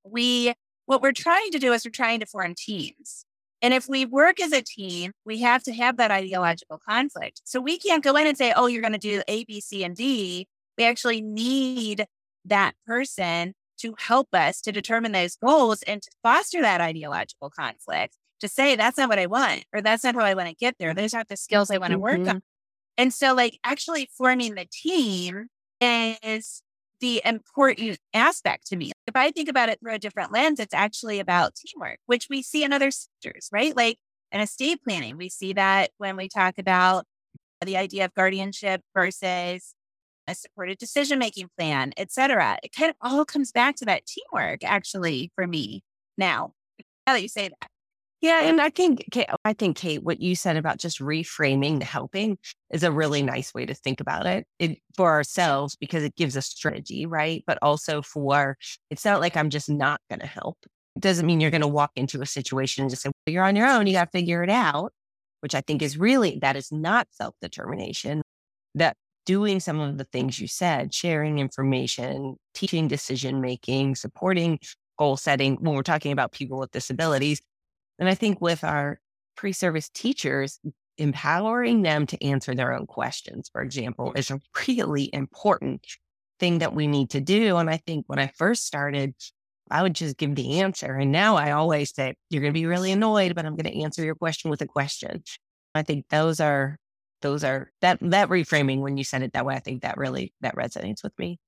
we 0.03 0.53
what 0.85 1.01
we're 1.01 1.11
trying 1.11 1.51
to 1.51 1.59
do 1.59 1.73
is 1.73 1.85
we're 1.85 1.91
trying 1.91 2.19
to 2.19 2.25
form 2.25 2.53
teams. 2.55 3.25
And 3.61 3.73
if 3.73 3.87
we 3.87 4.05
work 4.05 4.39
as 4.39 4.51
a 4.51 4.61
team, 4.61 5.11
we 5.23 5.39
have 5.39 5.63
to 5.63 5.73
have 5.73 5.97
that 5.97 6.11
ideological 6.11 6.81
conflict. 6.87 7.41
So 7.43 7.61
we 7.61 7.77
can't 7.77 8.03
go 8.03 8.15
in 8.15 8.25
and 8.25 8.37
say, 8.37 8.53
oh, 8.55 8.65
you're 8.65 8.81
going 8.81 8.93
to 8.93 8.97
do 8.97 9.21
A, 9.27 9.43
B, 9.45 9.61
C, 9.61 9.83
and 9.83 9.95
D. 9.95 10.47
We 10.77 10.83
actually 10.83 11.21
need 11.21 12.07
that 12.45 12.73
person 12.87 13.53
to 13.79 13.95
help 13.99 14.29
us 14.33 14.61
to 14.61 14.71
determine 14.71 15.11
those 15.11 15.35
goals 15.35 15.83
and 15.83 16.01
to 16.01 16.09
foster 16.23 16.61
that 16.61 16.81
ideological 16.81 17.51
conflict 17.51 18.17
to 18.41 18.47
say, 18.47 18.75
that's 18.75 18.97
not 18.97 19.09
what 19.09 19.19
I 19.19 19.27
want, 19.27 19.63
or 19.73 19.81
that's 19.81 20.03
not 20.03 20.15
how 20.15 20.21
I 20.21 20.33
want 20.33 20.49
to 20.49 20.55
get 20.55 20.75
there. 20.79 20.93
Those 20.93 21.13
aren't 21.13 21.29
the 21.29 21.37
skills 21.37 21.71
I 21.71 21.77
want 21.77 21.91
to 21.91 21.97
mm-hmm. 21.97 22.23
work 22.23 22.35
on. 22.35 22.41
And 22.97 23.13
so, 23.13 23.33
like, 23.33 23.57
actually 23.63 24.09
forming 24.17 24.55
the 24.55 24.67
team 24.71 25.47
is 25.79 26.61
the 26.99 27.21
important 27.25 27.97
aspect 28.13 28.67
to 28.67 28.75
me. 28.75 28.91
If 29.07 29.15
I 29.15 29.31
think 29.31 29.49
about 29.49 29.69
it 29.69 29.79
through 29.79 29.95
a 29.95 29.99
different 29.99 30.31
lens, 30.31 30.59
it's 30.59 30.73
actually 30.73 31.19
about 31.19 31.55
teamwork, 31.55 31.97
which 32.05 32.27
we 32.29 32.43
see 32.43 32.63
in 32.63 32.71
other 32.71 32.91
sectors, 32.91 33.49
right? 33.51 33.75
Like 33.75 33.97
in 34.31 34.39
estate 34.39 34.83
planning, 34.83 35.17
we 35.17 35.27
see 35.27 35.53
that 35.53 35.89
when 35.97 36.15
we 36.15 36.27
talk 36.27 36.59
about 36.59 37.05
the 37.65 37.75
idea 37.75 38.05
of 38.05 38.13
guardianship 38.13 38.81
versus 38.93 39.73
a 40.27 40.35
supported 40.35 40.77
decision 40.77 41.17
making 41.17 41.49
plan, 41.57 41.93
et 41.97 42.11
cetera. 42.11 42.59
It 42.61 42.71
kind 42.71 42.91
of 42.91 42.95
all 43.01 43.25
comes 43.25 43.51
back 43.51 43.75
to 43.77 43.85
that 43.85 44.03
teamwork, 44.05 44.63
actually, 44.63 45.31
for 45.33 45.47
me 45.47 45.81
now. 46.19 46.53
Now 47.07 47.13
that 47.13 47.23
you 47.23 47.29
say 47.29 47.49
that. 47.49 47.70
Yeah, 48.21 48.43
and 48.43 48.61
I 48.61 48.69
think 48.69 49.03
I 49.43 49.53
think 49.53 49.77
Kate, 49.77 50.03
what 50.03 50.21
you 50.21 50.35
said 50.35 50.55
about 50.55 50.77
just 50.77 50.99
reframing 50.99 51.79
the 51.79 51.85
helping 51.85 52.37
is 52.71 52.83
a 52.83 52.91
really 52.91 53.23
nice 53.23 53.51
way 53.51 53.65
to 53.65 53.73
think 53.73 53.99
about 53.99 54.27
it, 54.27 54.45
it 54.59 54.77
for 54.95 55.09
ourselves 55.09 55.75
because 55.75 56.03
it 56.03 56.15
gives 56.15 56.35
a 56.35 56.41
strategy, 56.43 57.07
right? 57.07 57.43
But 57.47 57.57
also 57.63 58.03
for 58.03 58.57
it's 58.91 59.05
not 59.05 59.21
like 59.21 59.35
I'm 59.35 59.49
just 59.49 59.69
not 59.71 60.01
going 60.07 60.19
to 60.19 60.27
help. 60.27 60.57
It 60.95 61.01
doesn't 61.01 61.25
mean 61.25 61.41
you're 61.41 61.49
going 61.49 61.61
to 61.61 61.67
walk 61.67 61.91
into 61.95 62.21
a 62.21 62.27
situation 62.27 62.83
and 62.83 62.91
just 62.91 63.01
say 63.01 63.09
well, 63.25 63.33
you're 63.33 63.43
on 63.43 63.55
your 63.55 63.67
own, 63.67 63.87
you 63.87 63.93
got 63.93 64.05
to 64.05 64.11
figure 64.11 64.43
it 64.43 64.51
out, 64.51 64.93
which 65.39 65.55
I 65.55 65.61
think 65.61 65.81
is 65.81 65.97
really 65.97 66.37
that 66.43 66.55
is 66.55 66.71
not 66.71 67.07
self 67.11 67.33
determination. 67.41 68.21
That 68.75 68.97
doing 69.25 69.59
some 69.59 69.79
of 69.79 69.97
the 69.97 70.05
things 70.05 70.39
you 70.39 70.47
said, 70.47 70.93
sharing 70.93 71.39
information, 71.39 72.35
teaching 72.53 72.87
decision 72.87 73.41
making, 73.41 73.95
supporting 73.95 74.59
goal 74.99 75.17
setting 75.17 75.55
when 75.55 75.73
we're 75.73 75.81
talking 75.81 76.11
about 76.11 76.31
people 76.31 76.59
with 76.59 76.69
disabilities 76.71 77.41
and 78.01 78.09
I 78.09 78.15
think 78.15 78.41
with 78.41 78.63
our 78.63 78.99
pre 79.37 79.53
service 79.53 79.87
teachers, 79.87 80.59
empowering 80.97 81.83
them 81.83 82.07
to 82.07 82.21
answer 82.23 82.55
their 82.55 82.73
own 82.73 82.87
questions, 82.87 83.49
for 83.53 83.61
example, 83.61 84.11
is 84.15 84.31
a 84.31 84.41
really 84.67 85.09
important 85.13 85.85
thing 86.39 86.57
that 86.57 86.73
we 86.73 86.87
need 86.87 87.11
to 87.11 87.21
do. 87.21 87.57
And 87.57 87.69
I 87.69 87.77
think 87.77 88.05
when 88.07 88.17
I 88.17 88.31
first 88.35 88.65
started, 88.65 89.13
I 89.69 89.83
would 89.83 89.93
just 89.93 90.17
give 90.17 90.33
the 90.33 90.61
answer. 90.61 90.95
And 90.95 91.11
now 91.11 91.37
I 91.37 91.51
always 91.51 91.93
say, 91.93 92.15
you're 92.31 92.41
going 92.41 92.51
to 92.51 92.59
be 92.59 92.65
really 92.65 92.91
annoyed, 92.91 93.35
but 93.35 93.45
I'm 93.45 93.55
going 93.55 93.71
to 93.71 93.83
answer 93.83 94.03
your 94.03 94.15
question 94.15 94.49
with 94.49 94.61
a 94.61 94.67
question. 94.67 95.23
I 95.75 95.83
think 95.83 96.09
those 96.09 96.39
are, 96.39 96.77
those 97.21 97.43
are 97.43 97.71
that, 97.81 97.99
that 98.01 98.29
reframing 98.29 98.79
when 98.79 98.97
you 98.97 99.03
said 99.03 99.21
it 99.21 99.33
that 99.33 99.45
way, 99.45 99.55
I 99.55 99.59
think 99.59 99.83
that 99.83 99.97
really, 99.97 100.33
that 100.41 100.55
resonates 100.55 101.03
with 101.03 101.13
me. 101.19 101.39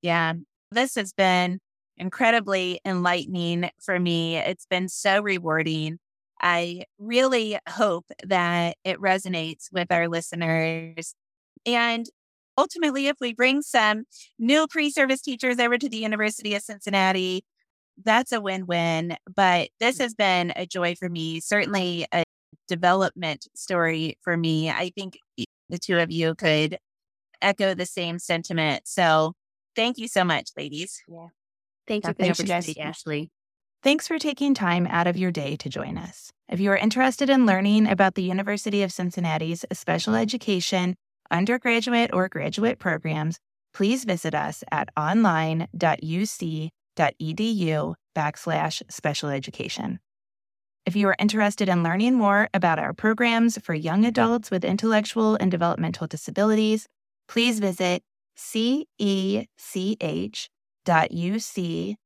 Yeah. 0.00 0.32
This 0.70 0.94
has 0.94 1.12
been 1.12 1.60
incredibly 1.98 2.80
enlightening 2.84 3.70
for 3.80 3.98
me. 3.98 4.36
It's 4.36 4.66
been 4.66 4.88
so 4.88 5.20
rewarding. 5.20 5.98
I 6.40 6.84
really 6.98 7.58
hope 7.68 8.06
that 8.24 8.76
it 8.84 9.00
resonates 9.00 9.72
with 9.72 9.90
our 9.90 10.08
listeners. 10.08 11.14
And 11.66 12.06
ultimately, 12.56 13.08
if 13.08 13.16
we 13.20 13.34
bring 13.34 13.62
some 13.62 14.04
new 14.38 14.66
pre 14.68 14.90
service 14.90 15.20
teachers 15.20 15.58
over 15.58 15.78
to 15.78 15.88
the 15.88 15.96
University 15.96 16.54
of 16.54 16.62
Cincinnati, 16.62 17.44
that's 18.04 18.32
a 18.32 18.40
win 18.40 18.66
win. 18.66 19.16
But 19.34 19.70
this 19.80 19.96
mm. 19.96 20.02
has 20.02 20.14
been 20.14 20.52
a 20.56 20.66
joy 20.66 20.94
for 20.94 21.08
me, 21.08 21.40
certainly 21.40 22.06
a 22.12 22.22
development 22.68 23.48
story 23.54 24.18
for 24.22 24.36
me. 24.36 24.70
I 24.70 24.92
think 24.94 25.18
the 25.68 25.78
two 25.78 25.98
of 25.98 26.10
you 26.10 26.34
could 26.34 26.78
echo 27.42 27.74
the 27.74 27.86
same 27.86 28.18
sentiment. 28.18 28.82
So 28.86 29.34
thank 29.74 29.98
you 29.98 30.08
so 30.08 30.24
much, 30.24 30.50
ladies. 30.56 31.02
Yeah. 31.08 31.28
Thank 31.88 32.06
you 32.06 32.12
for 32.12 32.22
the 32.22 32.30
opportunity, 32.30 32.78
Ashley. 32.80 33.30
Thanks 33.82 34.06
for 34.06 34.18
taking 34.18 34.54
time 34.54 34.86
out 34.86 35.06
of 35.06 35.16
your 35.16 35.30
day 35.30 35.56
to 35.56 35.68
join 35.68 35.96
us. 35.98 36.30
If 36.48 36.60
you 36.60 36.70
are 36.70 36.76
interested 36.76 37.30
in 37.30 37.46
learning 37.46 37.88
about 37.88 38.14
the 38.14 38.22
University 38.22 38.82
of 38.82 38.92
Cincinnati's 38.92 39.64
special 39.72 40.14
education, 40.14 40.96
undergraduate, 41.30 42.10
or 42.12 42.28
graduate 42.28 42.78
programs, 42.78 43.38
please 43.72 44.04
visit 44.04 44.34
us 44.34 44.64
at 44.70 44.88
online.uc.edu 44.96 46.68
backslash 48.16 48.82
special 48.90 49.28
education. 49.28 50.00
If 50.84 50.96
you 50.96 51.06
are 51.08 51.16
interested 51.18 51.68
in 51.68 51.82
learning 51.82 52.14
more 52.14 52.48
about 52.54 52.78
our 52.78 52.94
programs 52.94 53.58
for 53.62 53.74
young 53.74 54.04
adults 54.04 54.50
with 54.50 54.64
intellectual 54.64 55.36
and 55.36 55.50
developmental 55.50 56.06
disabilities, 56.06 56.86
please 57.28 57.60
visit 57.60 58.02
cech 58.36 59.46
uc.edu 60.88 61.96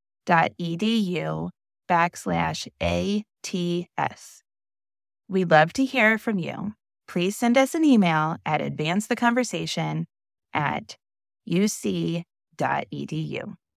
backslash 1.88 2.68
ATS. 2.81 4.42
We'd 5.29 5.51
love 5.51 5.73
to 5.75 5.85
hear 5.85 6.18
from 6.18 6.38
you. 6.38 6.75
Please 7.09 7.37
send 7.37 7.59
us 7.59 7.75
an 7.75 7.85
email 7.85 8.37
at 8.47 8.61
advancetheconversation 8.61 10.05
at 10.55 10.97
uc.edu. 11.49 12.25